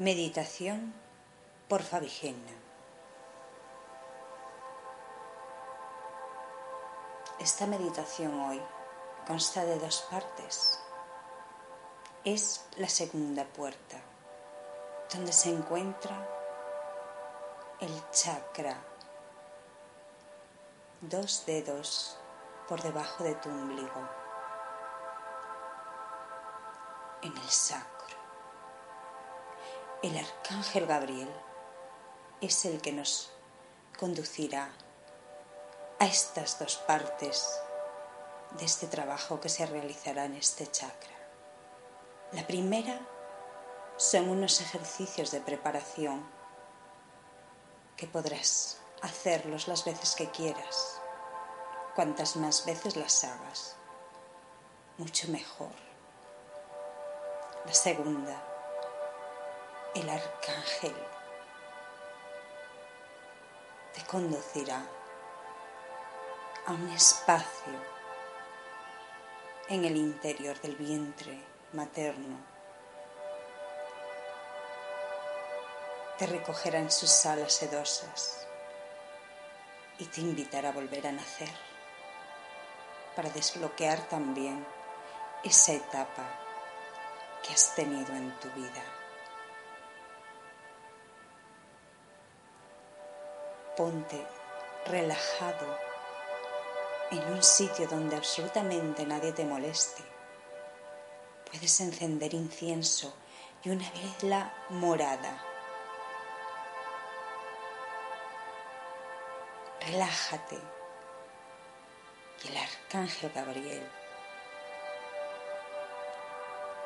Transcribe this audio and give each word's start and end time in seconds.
Meditación 0.00 0.94
por 1.68 1.82
Fabigena. 1.82 2.52
Esta 7.40 7.66
meditación 7.66 8.38
hoy 8.42 8.62
consta 9.26 9.64
de 9.64 9.76
dos 9.80 10.06
partes. 10.08 10.80
Es 12.24 12.64
la 12.76 12.88
segunda 12.88 13.44
puerta, 13.44 13.96
donde 15.12 15.32
se 15.32 15.50
encuentra 15.50 16.28
el 17.80 18.10
chakra, 18.12 18.76
dos 21.00 21.44
dedos 21.44 22.16
por 22.68 22.80
debajo 22.82 23.24
de 23.24 23.34
tu 23.34 23.48
ombligo, 23.48 24.08
en 27.20 27.36
el 27.36 27.50
sacro. 27.50 27.97
El 30.00 30.16
arcángel 30.16 30.86
Gabriel 30.86 31.28
es 32.40 32.64
el 32.64 32.80
que 32.80 32.92
nos 32.92 33.32
conducirá 33.98 34.70
a 35.98 36.06
estas 36.06 36.60
dos 36.60 36.76
partes 36.76 37.60
de 38.52 38.64
este 38.64 38.86
trabajo 38.86 39.40
que 39.40 39.48
se 39.48 39.66
realizará 39.66 40.26
en 40.26 40.34
este 40.34 40.70
chakra. 40.70 41.16
La 42.30 42.46
primera 42.46 43.00
son 43.96 44.28
unos 44.28 44.60
ejercicios 44.60 45.32
de 45.32 45.40
preparación 45.40 46.24
que 47.96 48.06
podrás 48.06 48.78
hacerlos 49.02 49.66
las 49.66 49.84
veces 49.84 50.14
que 50.14 50.30
quieras. 50.30 51.00
Cuantas 51.96 52.36
más 52.36 52.64
veces 52.66 52.94
las 52.94 53.24
hagas, 53.24 53.74
mucho 54.96 55.26
mejor. 55.26 55.74
La 57.66 57.74
segunda 57.74 58.47
el 59.94 60.08
arcángel 60.08 60.94
te 63.94 64.04
conducirá 64.04 64.84
a 66.66 66.72
un 66.72 66.88
espacio 66.90 67.72
en 69.68 69.84
el 69.84 69.96
interior 69.96 70.60
del 70.60 70.76
vientre 70.76 71.42
materno. 71.72 72.38
Te 76.18 76.26
recogerá 76.26 76.78
en 76.78 76.90
sus 76.90 77.26
alas 77.26 77.52
sedosas 77.52 78.46
y 79.98 80.04
te 80.06 80.20
invitará 80.20 80.70
a 80.70 80.72
volver 80.72 81.06
a 81.06 81.12
nacer 81.12 81.50
para 83.16 83.30
desbloquear 83.30 84.00
también 84.08 84.64
esa 85.42 85.72
etapa 85.72 86.24
que 87.42 87.52
has 87.52 87.74
tenido 87.74 88.14
en 88.14 88.30
tu 88.40 88.48
vida. 88.50 88.82
Ponte 93.78 94.26
relajado 94.86 95.78
en 97.12 97.22
un 97.32 97.42
sitio 97.44 97.86
donde 97.86 98.16
absolutamente 98.16 99.06
nadie 99.06 99.32
te 99.32 99.44
moleste. 99.44 100.02
Puedes 101.48 101.80
encender 101.80 102.34
incienso 102.34 103.14
y 103.62 103.70
una 103.70 103.88
vela 104.20 104.52
morada. 104.70 105.40
Relájate 109.86 110.58
y 112.42 112.48
el 112.48 112.56
arcángel 112.56 113.30
Gabriel 113.32 113.88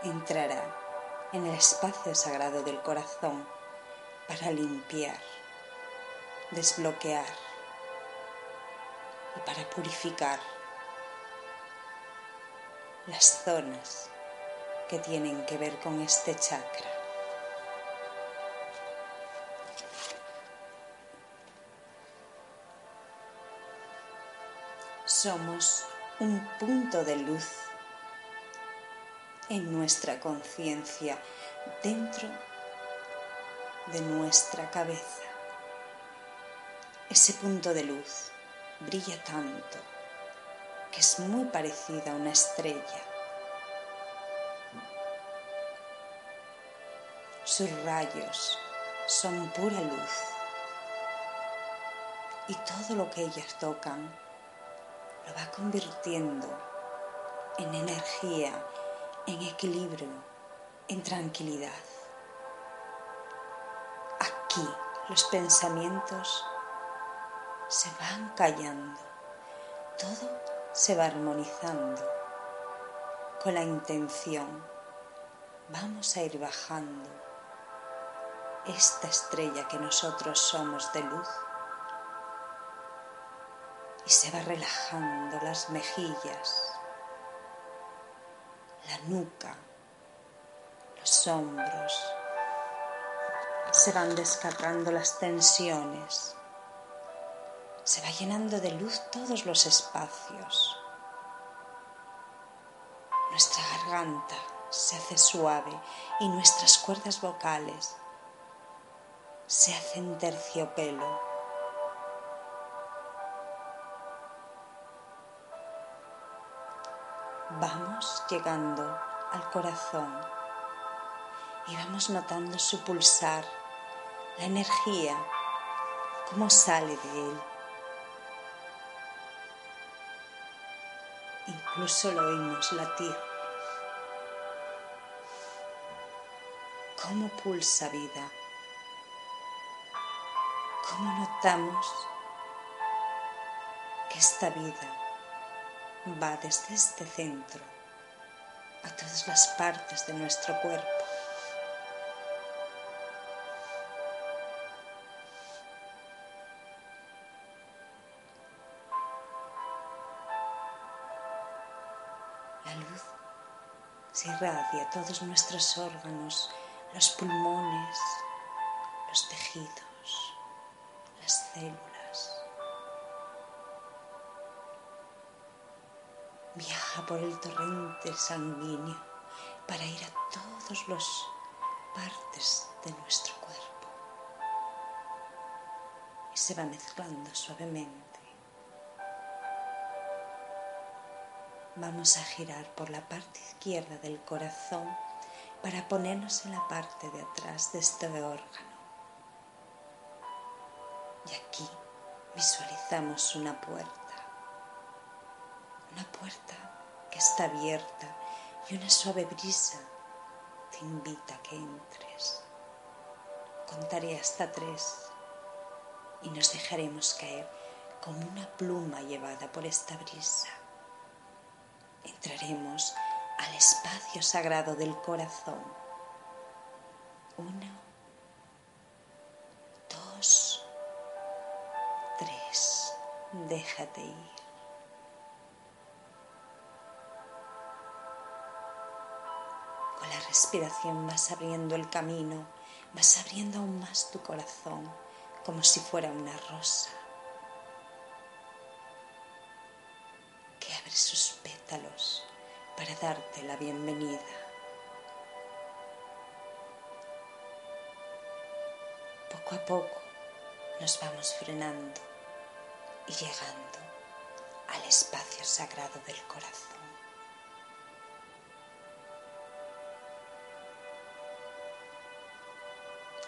entrará 0.03 1.31
en 1.33 1.47
el 1.47 1.55
espacio 1.55 2.15
sagrado 2.15 2.63
del 2.63 2.83
corazón 2.83 3.49
para 4.29 4.51
limpiar 4.51 5.32
desbloquear 6.53 7.27
y 9.37 9.41
para 9.41 9.69
purificar 9.71 10.39
las 13.07 13.43
zonas 13.45 14.09
que 14.89 14.99
tienen 14.99 15.45
que 15.47 15.57
ver 15.57 15.79
con 15.81 16.01
este 16.03 16.35
chakra. 16.35 16.91
Somos 25.07 25.85
un 26.21 26.47
punto 26.59 27.05
de 27.05 27.17
luz 27.17 27.47
en 29.49 29.73
nuestra 29.73 30.21
conciencia, 30.21 31.17
dentro 31.83 32.29
de 33.93 34.01
nuestra 34.01 34.71
cabeza. 34.71 35.32
Ese 37.13 37.35
punto 37.35 37.75
de 37.75 37.85
luz 37.85 38.31
brilla 38.81 39.23
tanto 39.23 39.77
que 40.91 41.01
es 41.01 41.19
muy 41.19 41.45
parecida 41.45 42.11
a 42.11 42.15
una 42.15 42.31
estrella. 42.31 43.03
Sus 47.45 47.71
rayos 47.85 48.59
son 49.07 49.47
pura 49.51 49.79
luz 49.83 50.11
y 52.49 52.55
todo 52.55 52.97
lo 52.97 53.11
que 53.11 53.25
ellas 53.25 53.59
tocan 53.61 54.11
lo 55.27 55.35
va 55.35 55.51
convirtiendo 55.55 56.49
en 57.59 57.75
energía, 57.75 58.55
en 59.27 59.43
equilibrio, 59.43 60.09
en 60.89 61.03
tranquilidad. 61.03 61.85
Aquí 64.19 64.67
los 65.11 65.25
pensamientos 65.25 66.47
se 67.73 67.89
van 67.99 68.29
callando, 68.37 69.01
todo 69.99 70.31
se 70.75 70.95
va 70.95 71.07
armonizando. 71.07 72.03
Con 73.43 73.55
la 73.55 73.63
intención. 73.63 74.63
Vamos 75.71 76.15
a 76.17 76.21
ir 76.21 76.39
bajando 76.39 77.09
esta 78.67 79.09
estrella 79.09 79.67
que 79.69 79.79
nosotros 79.79 80.39
somos 80.39 80.93
de 80.93 81.03
luz. 81.03 81.29
Y 84.05 84.11
se 84.11 84.31
va 84.33 84.45
relajando 84.45 85.39
las 85.43 85.71
mejillas, 85.71 86.79
la 88.87 88.99
nuca, 89.09 89.57
los 91.01 91.27
hombros, 91.27 92.15
se 93.71 93.93
van 93.93 94.15
descargando 94.15 94.93
las 94.93 95.19
tensiones 95.19 96.37
se 97.85 98.01
va 98.01 98.09
llenando 98.11 98.61
de 98.61 98.71
luz 98.73 99.01
todos 99.11 99.45
los 99.45 99.67
espacios. 99.67 100.79
Nuestra 103.31 103.63
garganta 103.77 104.37
se 104.71 104.97
hace 104.97 105.19
suave 105.19 105.73
y 106.21 106.29
nuestras 106.29 106.79
cuerdas 106.79 107.21
vocales 107.21 107.97
se 109.47 109.75
hacen 109.75 110.17
terciopelo. 110.19 111.21
Vamos 117.61 118.25
llegando 118.31 118.99
al 119.33 119.51
corazón 119.51 120.21
y 121.67 121.77
vamos 121.77 122.11
notando 122.11 122.59
su 122.59 122.83
pulsar, 122.83 123.45
la 124.39 124.45
energía, 124.45 125.17
cómo 126.31 126.49
sale 126.49 126.97
de 126.97 127.31
él. 127.31 127.52
Incluso 131.75 132.13
lo 132.13 132.29
oímos 132.29 132.71
latir. 132.73 133.17
¿Cómo 137.03 137.29
pulsa 137.43 137.89
vida? 137.89 138.31
¿Cómo 140.89 141.19
notamos 141.19 141.87
que 144.11 144.19
esta 144.19 144.51
vida 144.51 144.99
va 146.23 146.37
desde 146.37 146.75
este 146.75 147.07
centro 147.07 147.63
a 148.85 148.89
todas 148.91 149.27
las 149.27 149.49
partes 149.57 150.07
de 150.07 150.13
nuestro 150.15 150.61
cuerpo? 150.61 150.92
Se 164.23 164.29
irradia 164.29 164.89
todos 164.91 165.21
nuestros 165.23 165.79
órganos, 165.79 166.49
los 166.95 167.09
pulmones, 167.11 167.99
los 169.09 169.29
tejidos, 169.29 170.35
las 171.21 171.53
células. 171.53 172.43
Viaja 176.55 177.07
por 177.07 177.19
el 177.19 177.41
torrente 177.41 178.15
sanguíneo 178.15 178.97
para 179.67 179.85
ir 179.85 180.05
a 180.05 180.31
todos 180.31 180.87
los 180.87 181.27
partes 181.93 182.69
de 182.85 182.93
nuestro 182.93 183.35
cuerpo 183.41 183.89
y 186.33 186.37
se 186.37 186.55
va 186.55 186.63
mezclando 186.65 187.35
suavemente. 187.35 188.12
Vamos 191.77 192.19
a 192.19 192.23
girar 192.23 192.67
por 192.75 192.91
la 192.91 193.01
parte 193.09 193.41
izquierda 193.41 193.97
del 193.97 194.21
corazón 194.21 194.87
para 195.63 195.89
ponernos 195.89 196.45
en 196.45 196.53
la 196.53 196.69
parte 196.69 197.09
de 197.09 197.23
atrás 197.23 197.73
de 197.73 197.79
este 197.79 198.09
órgano. 198.09 198.77
Y 201.31 201.35
aquí 201.35 201.67
visualizamos 202.37 203.35
una 203.37 203.59
puerta, 203.59 204.15
una 205.93 206.05
puerta 206.13 207.09
que 207.11 207.19
está 207.19 207.45
abierta 207.45 208.19
y 208.69 208.77
una 208.77 208.91
suave 208.91 209.25
brisa 209.25 209.79
te 210.73 210.81
invita 210.81 211.37
a 211.37 211.43
que 211.43 211.57
entres. 211.57 212.43
Contaré 213.67 214.21
hasta 214.21 214.53
tres 214.53 215.07
y 216.21 216.29
nos 216.29 216.53
dejaremos 216.53 217.15
caer 217.15 217.51
como 218.05 218.19
una 218.19 218.47
pluma 218.59 219.01
llevada 219.01 219.51
por 219.51 219.65
esta 219.65 219.97
brisa 219.97 220.51
entraremos 222.05 222.95
al 223.39 223.55
espacio 223.55 224.23
sagrado 224.23 224.75
del 224.75 224.95
corazón. 224.97 225.63
Uno, 227.37 227.67
dos, 229.91 230.65
tres. 232.19 232.93
Déjate 233.49 234.01
ir. 234.03 234.33
Con 239.99 240.09
la 240.09 240.21
respiración 240.29 241.07
vas 241.07 241.31
abriendo 241.33 241.75
el 241.75 241.89
camino, 241.89 242.47
vas 242.93 243.19
abriendo 243.19 243.59
aún 243.59 243.81
más 243.81 244.11
tu 244.11 244.21
corazón 244.23 244.93
como 245.45 245.63
si 245.63 245.81
fuera 245.81 246.11
una 246.11 246.37
rosa 246.51 246.91
que 250.61 250.73
abre 250.75 250.91
sus 250.91 251.33
para 252.77 252.95
darte 253.01 253.43
la 253.45 253.57
bienvenida. 253.57 254.21
Poco 259.31 259.55
a 259.55 259.65
poco 259.65 260.03
nos 260.81 261.01
vamos 261.01 261.35
frenando 261.37 261.99
y 263.07 263.13
llegando 263.13 263.79
al 264.69 264.85
espacio 264.85 265.45
sagrado 265.45 265.99
del 266.07 266.21
corazón. 266.25 266.83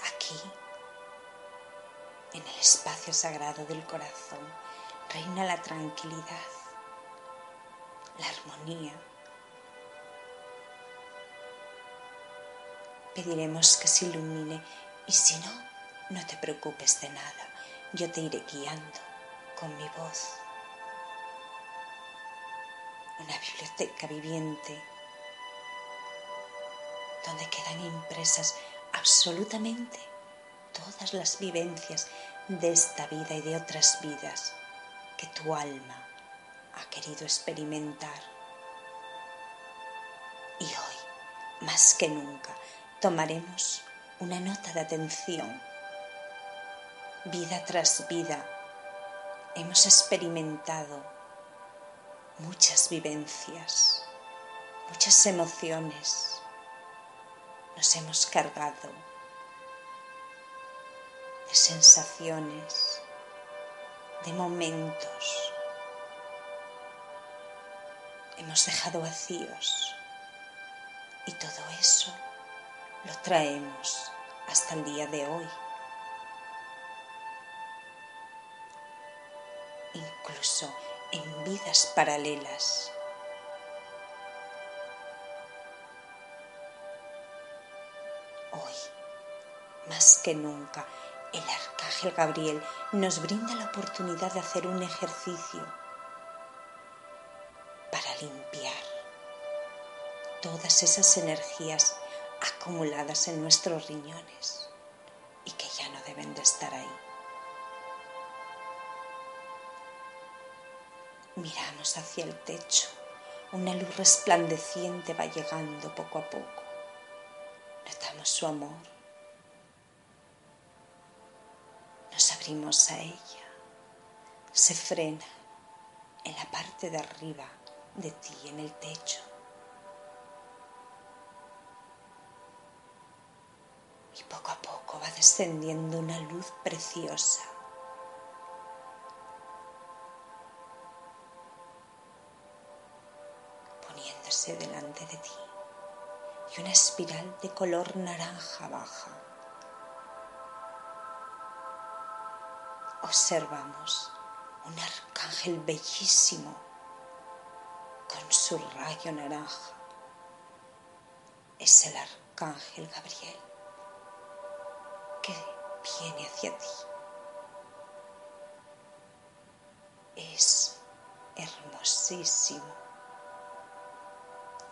Aquí, 0.07 0.39
en 2.35 2.43
el 2.47 2.61
espacio 2.61 3.15
sagrado 3.15 3.65
del 3.65 3.83
corazón, 3.87 4.47
reina 5.15 5.47
la 5.47 5.63
tranquilidad 5.63 6.54
la 8.19 8.29
armonía. 8.29 8.93
Pediremos 13.15 13.77
que 13.77 13.89
se 13.89 14.07
ilumine 14.07 14.63
y 15.07 15.13
si 15.13 15.37
no, 15.37 15.53
no 16.11 16.27
te 16.27 16.37
preocupes 16.37 17.01
de 17.01 17.09
nada, 17.11 17.49
yo 17.93 18.11
te 18.11 18.21
iré 18.21 18.45
guiando 18.51 19.01
con 19.59 19.77
mi 19.77 19.89
voz. 19.97 20.35
Una 23.21 23.39
biblioteca 23.39 24.07
viviente 24.09 24.83
donde 27.25 27.49
quedan 27.49 27.81
impresas 27.81 28.57
absolutamente 28.93 29.99
todas 30.73 31.15
las 31.15 31.39
vivencias 31.39 32.09
de 32.49 32.73
esta 32.73 33.07
vida 33.07 33.35
y 33.35 33.43
de 33.43 33.57
otras 33.57 34.01
vidas 34.03 34.53
que 35.17 35.27
tu 35.29 35.55
alma 35.55 36.04
ha 36.77 36.91
querido 36.91 37.25
experimentar. 37.25 38.23
Y 40.59 40.65
hoy, 40.65 41.67
más 41.67 41.95
que 41.95 42.09
nunca, 42.09 42.55
tomaremos 43.01 43.83
una 44.21 44.41
nota 44.41 44.73
de 44.73 44.81
atención. 44.81 45.61
Vida 47.27 47.65
tras 47.65 48.07
vida 48.09 48.45
hemos 49.55 49.87
experimentado 49.87 51.03
muchas 52.39 52.89
vivencias, 52.89 54.05
muchas 54.89 55.27
emociones. 55.27 56.41
Nos 57.77 57.97
hemos 57.97 58.27
cargado 58.27 58.91
de 61.49 61.55
sensaciones, 61.55 63.01
de 64.25 64.33
momentos 64.33 65.54
hemos 68.39 68.67
dejado 68.67 69.01
vacíos 69.01 69.95
y 71.27 71.33
todo 71.33 71.69
eso 71.81 72.15
lo 73.05 73.17
traemos 73.19 74.11
hasta 74.49 74.75
el 74.75 74.85
día 74.85 75.07
de 75.07 75.27
hoy. 75.27 75.49
Incluso 79.95 80.75
en 81.13 81.45
vidas 81.45 81.93
paralelas. 81.95 82.91
Hoy, 88.53 88.73
más 89.89 90.21
que 90.25 90.35
nunca, 90.35 90.85
el 91.33 91.43
arcángel 91.43 92.13
Gabriel 92.13 92.63
nos 92.93 93.21
brinda 93.23 93.55
la 93.55 93.67
oportunidad 93.67 94.33
de 94.33 94.41
hacer 94.41 94.67
un 94.67 94.83
ejercicio 94.83 95.84
limpiar 98.25 98.83
todas 100.43 100.83
esas 100.83 101.17
energías 101.17 101.97
acumuladas 102.41 103.29
en 103.29 103.41
nuestros 103.43 103.87
riñones 103.89 104.69
y 105.45 105.51
que 105.53 105.67
ya 105.69 105.89
no 105.89 106.01
deben 106.07 106.35
de 106.35 106.43
estar 106.43 106.73
ahí. 106.73 106.97
Miramos 111.37 111.97
hacia 111.97 112.25
el 112.25 112.39
techo, 112.45 112.89
una 113.53 113.75
luz 113.75 113.97
resplandeciente 113.97 115.15
va 115.15 115.27
llegando 115.27 115.95
poco 115.95 116.19
a 116.19 116.31
poco. 116.31 116.63
Notamos 117.87 118.29
su 118.29 118.47
amor. 118.47 118.95
Nos 122.13 122.33
abrimos 122.33 122.91
a 122.91 122.99
ella. 123.01 123.45
Se 124.53 124.75
frena 124.75 125.27
en 126.25 126.37
la 126.37 126.51
parte 126.51 126.91
de 126.91 126.99
arriba 126.99 127.45
de 127.97 128.11
ti 128.11 128.49
en 128.49 128.61
el 128.61 128.73
techo. 128.75 129.21
Y 134.19 134.23
poco 134.25 134.51
a 134.51 134.57
poco 134.57 135.01
va 135.01 135.11
descendiendo 135.11 135.99
una 135.99 136.19
luz 136.21 136.53
preciosa. 136.63 137.43
poniéndose 143.87 144.57
delante 144.57 145.07
de 145.07 145.17
ti 145.19 145.31
y 146.57 146.61
una 146.61 146.71
espiral 146.71 147.37
de 147.43 147.51
color 147.51 147.97
naranja 147.97 148.69
baja. 148.69 149.11
Observamos 153.03 154.11
un 154.65 154.77
arcángel 154.79 155.61
bellísimo 155.61 156.64
con 158.15 158.33
su 158.33 158.59
rayo 158.59 159.13
naranja. 159.13 159.73
Es 161.59 161.87
el 161.87 161.97
arcángel 161.97 162.87
Gabriel 162.89 163.41
que 165.23 165.35
viene 166.01 166.27
hacia 166.27 166.57
ti. 166.59 166.67
Es 170.17 170.81
hermosísimo. 171.37 172.75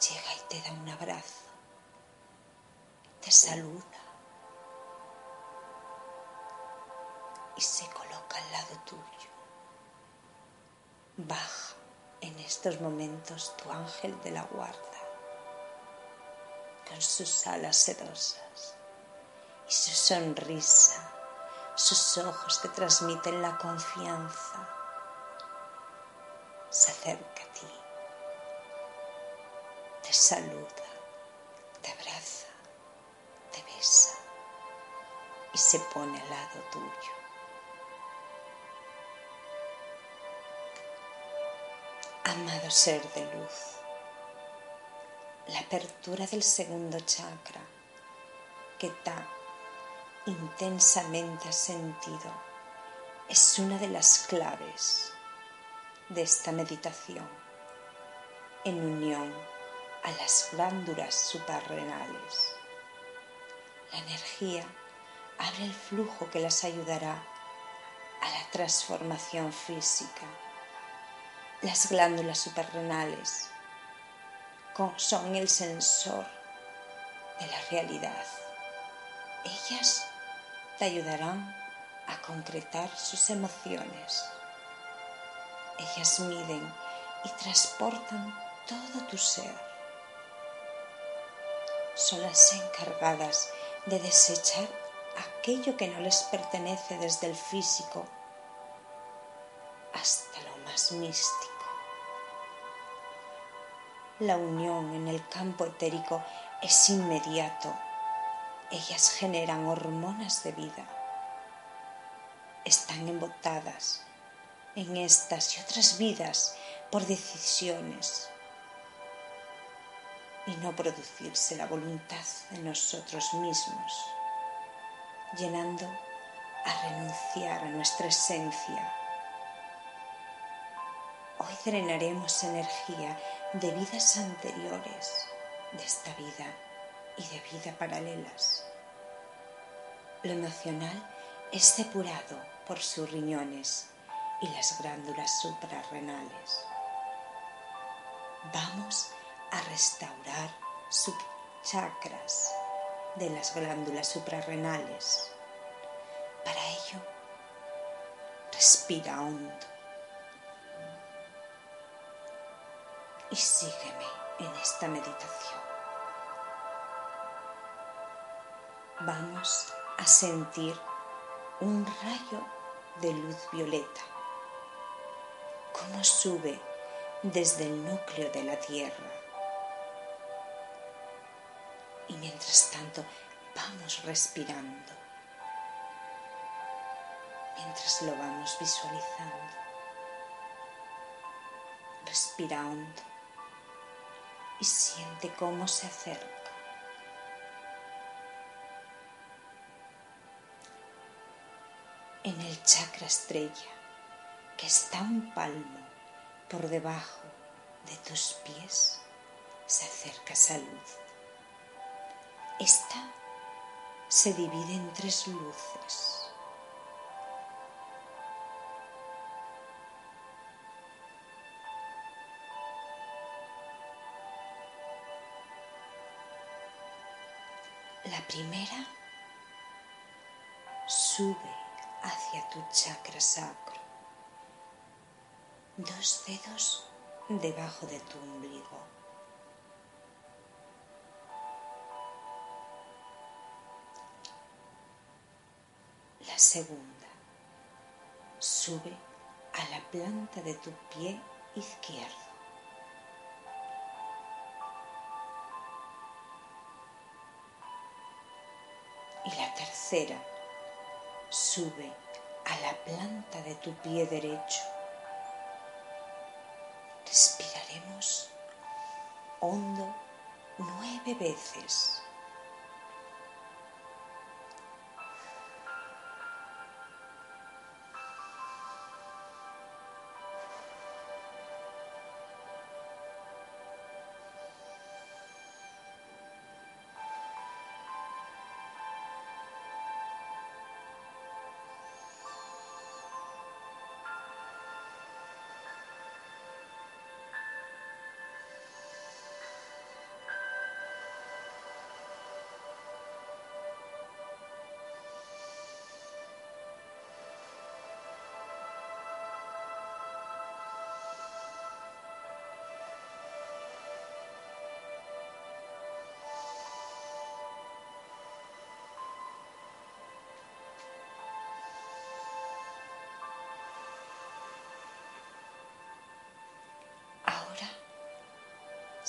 Llega 0.00 0.34
y 0.34 0.49
te 0.49 0.61
da 0.61 0.72
un 0.72 0.88
abrazo. 0.88 1.46
Te 3.20 3.30
saluda. 3.30 3.84
Y 7.56 7.61
se 7.61 7.88
coloca 7.90 8.38
al 8.38 8.52
lado 8.52 8.78
tuyo. 8.84 9.30
Baja 11.16 11.71
en 12.22 12.38
estos 12.38 12.80
momentos 12.80 13.54
tu 13.56 13.70
ángel 13.70 14.18
de 14.22 14.30
la 14.30 14.42
guarda, 14.44 14.78
con 16.88 17.00
sus 17.02 17.46
alas 17.46 17.76
sedosas 17.76 18.74
y 19.68 19.72
su 19.72 19.90
sonrisa, 19.90 21.12
sus 21.74 22.18
ojos 22.18 22.60
te 22.62 22.68
transmiten 22.68 23.42
la 23.42 23.58
confianza, 23.58 24.68
se 26.70 26.90
acerca 26.92 27.42
a 27.42 27.52
ti, 27.52 27.80
te 30.02 30.12
saluda, 30.12 30.86
te 31.82 31.90
abraza, 31.90 32.46
te 33.50 33.62
besa. 33.64 34.14
y 35.54 35.58
se 35.58 35.78
pone 35.92 36.18
al 36.20 36.30
lado 36.30 36.60
tuyo. 36.72 37.21
Amado 42.32 42.70
ser 42.70 43.02
de 43.12 43.24
luz, 43.34 43.76
la 45.48 45.60
apertura 45.60 46.26
del 46.26 46.42
segundo 46.42 46.98
chakra 47.00 47.60
que 48.78 48.88
tan 49.04 49.28
intensamente 50.24 51.52
sentido 51.52 52.32
es 53.28 53.58
una 53.58 53.76
de 53.76 53.88
las 53.88 54.20
claves 54.28 55.12
de 56.08 56.22
esta 56.22 56.52
meditación 56.52 57.28
en 58.64 58.80
unión 58.82 59.30
a 60.02 60.10
las 60.12 60.48
glándulas 60.52 61.14
suprarrenales. 61.14 62.54
La 63.92 63.98
energía 63.98 64.64
abre 65.36 65.64
el 65.64 65.74
flujo 65.74 66.30
que 66.30 66.40
las 66.40 66.64
ayudará 66.64 67.22
a 68.22 68.30
la 68.30 68.50
transformación 68.50 69.52
física. 69.52 70.26
Las 71.62 71.90
glándulas 71.90 72.38
suprarrenales 72.38 73.49
son 74.97 75.37
el 75.37 75.49
sensor 75.49 76.26
de 77.38 77.47
la 77.47 77.61
realidad. 77.71 78.26
Ellas 79.45 80.04
te 80.76 80.87
ayudarán 80.87 81.54
a 82.09 82.21
concretar 82.26 82.88
sus 82.97 83.31
emociones. 83.31 84.25
Ellas 85.78 86.19
miden 86.19 86.75
y 87.25 87.28
transportan 87.42 88.35
todo 88.66 89.07
tu 89.09 89.16
ser. 89.16 89.54
Son 91.95 92.21
las 92.23 92.54
encargadas 92.54 93.50
de 93.87 94.00
desechar 94.00 94.66
aquello 95.38 95.76
que 95.76 95.87
no 95.87 96.00
les 96.00 96.25
pertenece 96.25 96.99
desde 96.99 97.28
el 97.28 97.37
físico 97.37 98.04
hasta 99.92 100.40
lo 100.40 100.57
más 100.64 100.90
místico. 100.92 101.51
La 104.22 104.36
unión 104.36 104.94
en 104.94 105.08
el 105.08 105.28
campo 105.28 105.66
etérico 105.66 106.22
es 106.62 106.90
inmediato. 106.90 107.74
Ellas 108.70 109.10
generan 109.10 109.66
hormonas 109.66 110.44
de 110.44 110.52
vida. 110.52 110.86
Están 112.64 113.08
embotadas 113.08 114.04
en 114.76 114.96
estas 114.96 115.58
y 115.58 115.60
otras 115.62 115.98
vidas 115.98 116.54
por 116.92 117.04
decisiones 117.04 118.28
y 120.46 120.52
no 120.58 120.70
producirse 120.76 121.56
la 121.56 121.66
voluntad 121.66 122.24
de 122.50 122.58
nosotros 122.58 123.34
mismos, 123.34 124.06
llenando 125.36 125.88
a 126.64 126.82
renunciar 126.88 127.64
a 127.64 127.70
nuestra 127.70 128.06
esencia. 128.06 128.94
Hoy 131.40 131.54
drenaremos 131.64 132.44
energía 132.44 133.18
de 133.54 133.71
vidas 133.71 134.16
anteriores, 134.16 135.26
de 135.73 135.85
esta 135.85 136.14
vida 136.14 136.47
y 137.18 137.23
de 137.26 137.40
vida 137.50 137.76
paralelas. 137.78 138.64
Lo 140.23 140.32
emocional 140.32 141.06
es 141.52 141.76
depurado 141.76 142.40
por 142.66 142.78
sus 142.78 143.11
riñones 143.11 143.88
y 144.40 144.49
las 144.49 144.80
glándulas 144.80 145.42
suprarrenales. 145.42 146.64
Vamos 148.54 149.11
a 149.50 149.61
restaurar 149.68 150.50
subchakras 150.88 152.54
de 153.16 153.28
las 153.28 153.54
glándulas 153.54 154.09
suprarrenales. 154.09 155.30
Para 156.42 156.68
ello, 156.68 157.04
respira 158.50 159.21
hondo 159.21 159.71
y 163.32 163.36
sígueme 163.36 164.06
en 164.40 164.54
esta 164.56 164.86
meditación. 164.88 165.60
Vamos 169.00 169.72
a 169.96 170.06
sentir 170.06 170.78
un 171.60 171.86
rayo 171.86 172.46
de 173.00 173.14
luz 173.14 173.36
violeta, 173.50 174.02
como 175.72 176.04
sube 176.04 176.60
desde 177.22 177.64
el 177.64 177.84
núcleo 177.84 178.30
de 178.32 178.44
la 178.44 178.56
Tierra 178.60 179.10
y 182.08 182.14
mientras 182.14 182.70
tanto 182.70 183.02
vamos 183.56 184.04
respirando, 184.04 184.92
mientras 187.56 188.02
lo 188.02 188.12
vamos 188.12 188.56
visualizando. 188.60 189.62
Respira 192.04 192.60
hondo 192.60 193.12
y 194.62 194.64
siente 194.64 195.28
cómo 195.40 195.66
se 195.66 195.88
acerca. 195.88 196.52
En 202.23 202.40
el 202.40 202.62
chakra 202.62 203.09
estrella, 203.09 203.73
que 204.57 204.69
está 204.69 205.00
un 205.00 205.35
palmo 205.35 205.81
por 206.49 206.69
debajo 206.69 207.23
de 207.87 207.97
tus 208.09 208.37
pies, 208.45 209.00
se 209.66 209.85
acerca 209.85 210.33
esa 210.33 210.59
luz. 210.59 210.90
Esta 212.61 213.11
se 214.07 214.33
divide 214.33 214.75
en 214.75 214.92
tres 214.92 215.26
luces. 215.26 216.21
La 228.12 228.21
primera 228.28 228.87
sube 230.87 231.52
hacia 232.02 232.49
tu 232.50 232.62
chakra 232.71 233.21
sacro, 233.21 233.81
dos 235.76 236.25
dedos 236.26 236.87
debajo 237.28 237.87
de 237.87 237.99
tu 238.00 238.19
ombligo. 238.19 238.92
segunda. 246.42 247.09
Sube 248.40 248.92
a 249.54 249.71
la 249.71 249.81
planta 249.90 250.42
de 250.42 250.54
tu 250.54 250.71
pie 250.90 251.21
izquierdo. 251.54 252.31
Y 259.24 259.30
la 259.30 259.54
tercera. 259.54 260.16
Sube 261.30 261.92
a 262.44 262.60
la 262.60 262.76
planta 262.84 263.40
de 263.42 263.54
tu 263.56 263.72
pie 263.76 264.06
derecho. 264.06 264.60
Respiraremos 267.06 268.30
hondo 269.40 269.94
nueve 270.58 271.14
veces. 271.14 272.01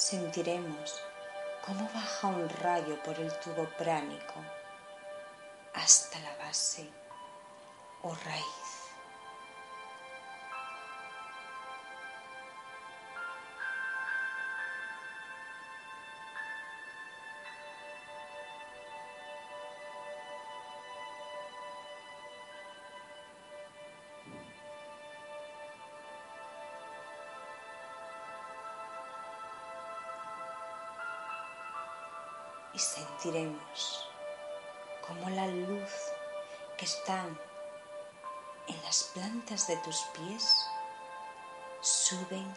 Sentiremos 0.04 1.02
cómo 1.66 1.90
baja 1.94 2.28
un 2.28 2.50
rayo 2.50 3.02
por 3.04 3.18
el 3.18 3.32
tubo 3.40 3.70
pránico 3.78 4.34
hasta 5.74 6.20
la 6.20 6.36
base 6.46 6.90
o 8.02 8.14
raíz. 8.14 8.73
Sentiremos 32.84 34.10
como 35.08 35.30
la 35.30 35.48
luz 35.48 35.92
que 36.78 36.86
está 36.86 37.26
en 38.68 38.84
las 38.84 39.04
plantas 39.14 39.68
de 39.68 39.78
tus 39.78 40.02
pies 40.14 40.66
suben 41.82 42.54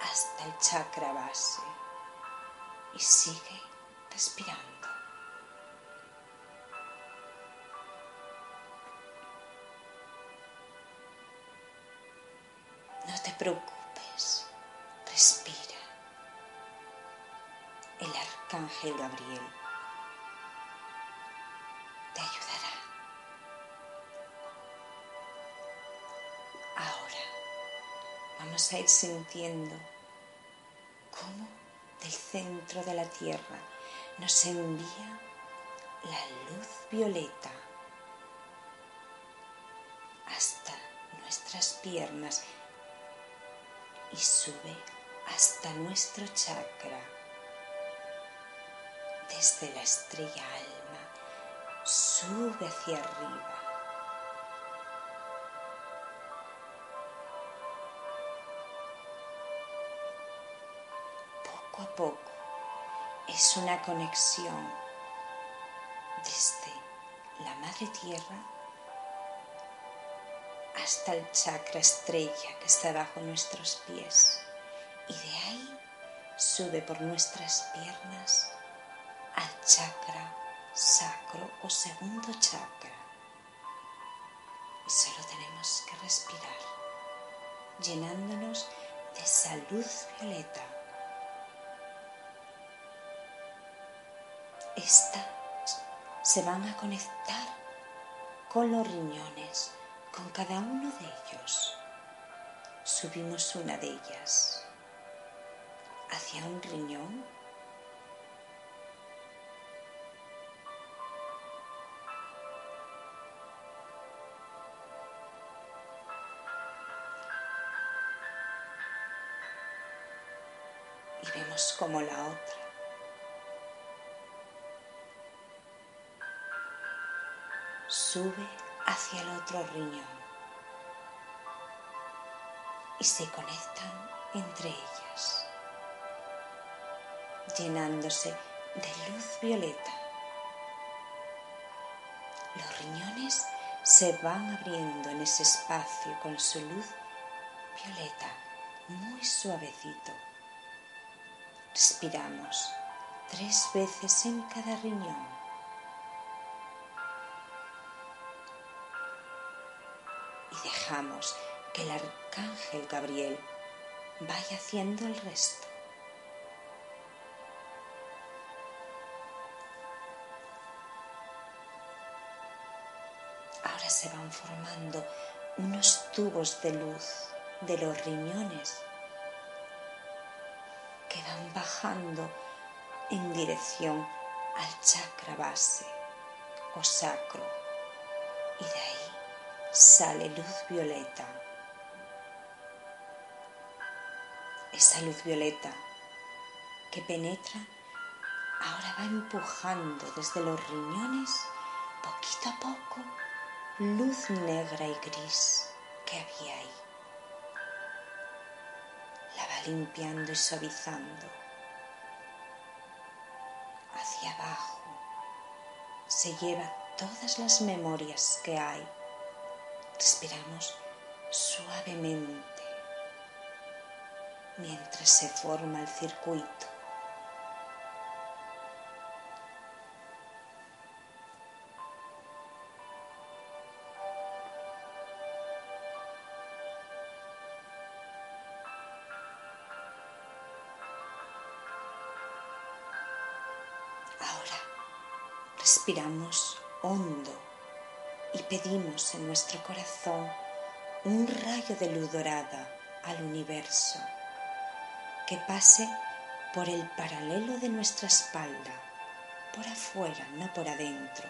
hasta 0.00 0.44
el 0.44 0.58
chakra 0.58 1.12
base 1.12 1.62
y 2.94 2.98
sigue 2.98 3.60
respirando. 4.10 4.88
No 13.06 13.22
te 13.22 13.30
preocupes, 13.32 13.79
arcángel 18.60 18.96
Gabriel 18.96 19.40
te 22.14 22.20
ayudará. 22.20 22.72
Ahora 26.76 27.22
vamos 28.38 28.72
a 28.72 28.78
ir 28.78 28.88
sintiendo 28.88 29.74
cómo 31.10 31.48
del 32.02 32.12
centro 32.12 32.82
de 32.84 32.94
la 32.94 33.04
tierra 33.04 33.58
nos 34.18 34.44
envía 34.46 35.20
la 36.02 36.50
luz 36.50 36.68
violeta 36.90 37.50
hasta 40.26 40.72
nuestras 41.20 41.80
piernas 41.82 42.44
y 44.12 44.16
sube 44.16 44.76
hasta 45.28 45.72
nuestro 45.74 46.26
chakra 46.28 47.19
desde 49.36 49.72
la 49.74 49.82
estrella 49.82 50.44
alma, 50.44 51.84
sube 51.84 52.66
hacia 52.66 52.98
arriba. 52.98 53.54
Poco 61.44 61.82
a 61.82 61.96
poco 61.96 62.30
es 63.28 63.56
una 63.56 63.80
conexión 63.82 64.72
desde 66.24 66.72
la 67.44 67.54
madre 67.56 67.86
tierra 68.02 68.36
hasta 70.82 71.14
el 71.14 71.30
chakra 71.32 71.80
estrella 71.80 72.58
que 72.58 72.66
está 72.66 72.92
bajo 72.92 73.20
nuestros 73.20 73.82
pies 73.86 74.40
y 75.08 75.12
de 75.12 75.36
ahí 75.38 75.78
sube 76.36 76.82
por 76.82 77.00
nuestras 77.00 77.70
piernas 77.74 78.50
al 79.36 79.60
chakra 79.64 80.36
sacro 80.74 81.50
o 81.62 81.68
segundo 81.70 82.32
chakra. 82.38 82.90
Y 84.86 84.90
solo 84.90 85.26
tenemos 85.26 85.84
que 85.88 85.96
respirar, 85.96 86.60
llenándonos 87.80 88.68
de 89.14 89.26
salud 89.26 89.86
violeta. 90.18 90.62
Estas 94.76 95.26
se 96.22 96.42
van 96.42 96.66
a 96.68 96.76
conectar 96.76 97.48
con 98.48 98.72
los 98.72 98.86
riñones, 98.86 99.72
con 100.12 100.28
cada 100.30 100.58
uno 100.58 100.90
de 100.98 101.06
ellos. 101.06 101.76
Subimos 102.84 103.54
una 103.56 103.76
de 103.76 103.88
ellas 103.88 104.64
hacia 106.10 106.44
un 106.44 106.62
riñón 106.62 107.24
como 121.90 122.02
la 122.02 122.22
otra 122.22 122.54
sube 127.88 128.46
hacia 128.86 129.22
el 129.22 129.28
otro 129.30 129.66
riñón 129.72 130.20
y 133.00 133.02
se 133.04 133.28
conectan 133.30 134.10
entre 134.34 134.68
ellas, 134.68 135.46
llenándose 137.58 138.30
de 138.30 139.12
luz 139.12 139.26
violeta. 139.42 139.90
Los 142.54 142.78
riñones 142.78 143.44
se 143.82 144.12
van 144.18 144.58
abriendo 144.58 145.10
en 145.10 145.22
ese 145.22 145.42
espacio 145.42 146.16
con 146.22 146.38
su 146.38 146.60
luz 146.60 146.86
violeta, 147.82 148.28
muy 148.86 149.24
suavecito. 149.24 150.29
Respiramos 151.72 152.72
tres 153.30 153.68
veces 153.72 154.26
en 154.26 154.42
cada 154.42 154.76
riñón. 154.82 155.28
Y 160.50 160.68
dejamos 160.68 161.36
que 161.72 161.82
el 161.82 161.90
arcángel 161.92 162.86
Gabriel 162.88 163.38
vaya 164.20 164.56
haciendo 164.56 165.06
el 165.06 165.16
resto. 165.20 165.68
Ahora 173.62 173.88
se 173.88 174.08
van 174.08 174.32
formando 174.32 175.06
unos 175.58 176.10
tubos 176.12 176.60
de 176.62 176.72
luz 176.72 177.28
de 177.60 177.78
los 177.78 178.04
riñones 178.04 178.82
bajando 181.82 182.28
en 183.10 183.32
dirección 183.32 184.06
al 184.56 184.80
chakra 184.80 185.34
base 185.36 185.86
o 186.74 186.84
sacro 186.84 187.42
y 188.60 188.64
de 188.64 188.80
ahí 188.80 189.12
sale 189.72 190.28
luz 190.28 190.54
violeta. 190.68 191.24
Esa 194.72 195.00
luz 195.02 195.24
violeta 195.24 195.72
que 196.92 197.00
penetra 197.02 197.60
ahora 198.60 198.94
va 198.98 199.04
empujando 199.04 200.04
desde 200.16 200.42
los 200.42 200.68
riñones 200.68 201.30
poquito 202.02 202.50
a 202.50 202.60
poco 202.60 203.00
luz 203.78 204.28
negra 204.30 204.86
y 204.86 204.94
gris 205.02 205.70
que 206.04 206.20
había 206.20 206.56
ahí 206.56 206.80
limpiando 209.66 210.32
y 210.32 210.36
suavizando. 210.36 211.39
Hacia 213.94 214.32
abajo 214.32 214.78
se 216.06 216.34
lleva 216.36 216.70
todas 216.96 217.38
las 217.38 217.60
memorias 217.60 218.40
que 218.44 218.58
hay. 218.58 218.86
Respiramos 219.94 220.74
suavemente 221.30 222.62
mientras 224.58 225.08
se 225.08 225.28
forma 225.28 225.80
el 225.80 225.88
circuito. 225.88 226.79
respiramos 245.90 246.56
hondo 246.82 247.32
y 248.32 248.42
pedimos 248.44 249.12
en 249.16 249.26
nuestro 249.26 249.60
corazón 249.64 250.30
un 251.04 251.26
rayo 251.26 251.74
de 251.80 251.90
luz 251.90 252.12
dorada 252.12 252.68
al 253.02 253.20
universo 253.24 253.98
que 255.26 255.36
pase 255.48 255.88
por 256.54 256.68
el 256.68 256.88
paralelo 256.90 257.58
de 257.58 257.70
nuestra 257.70 258.06
espalda, 258.06 258.70
por 259.52 259.66
afuera, 259.66 260.24
no 260.34 260.52
por 260.54 260.68
adentro. 260.68 261.28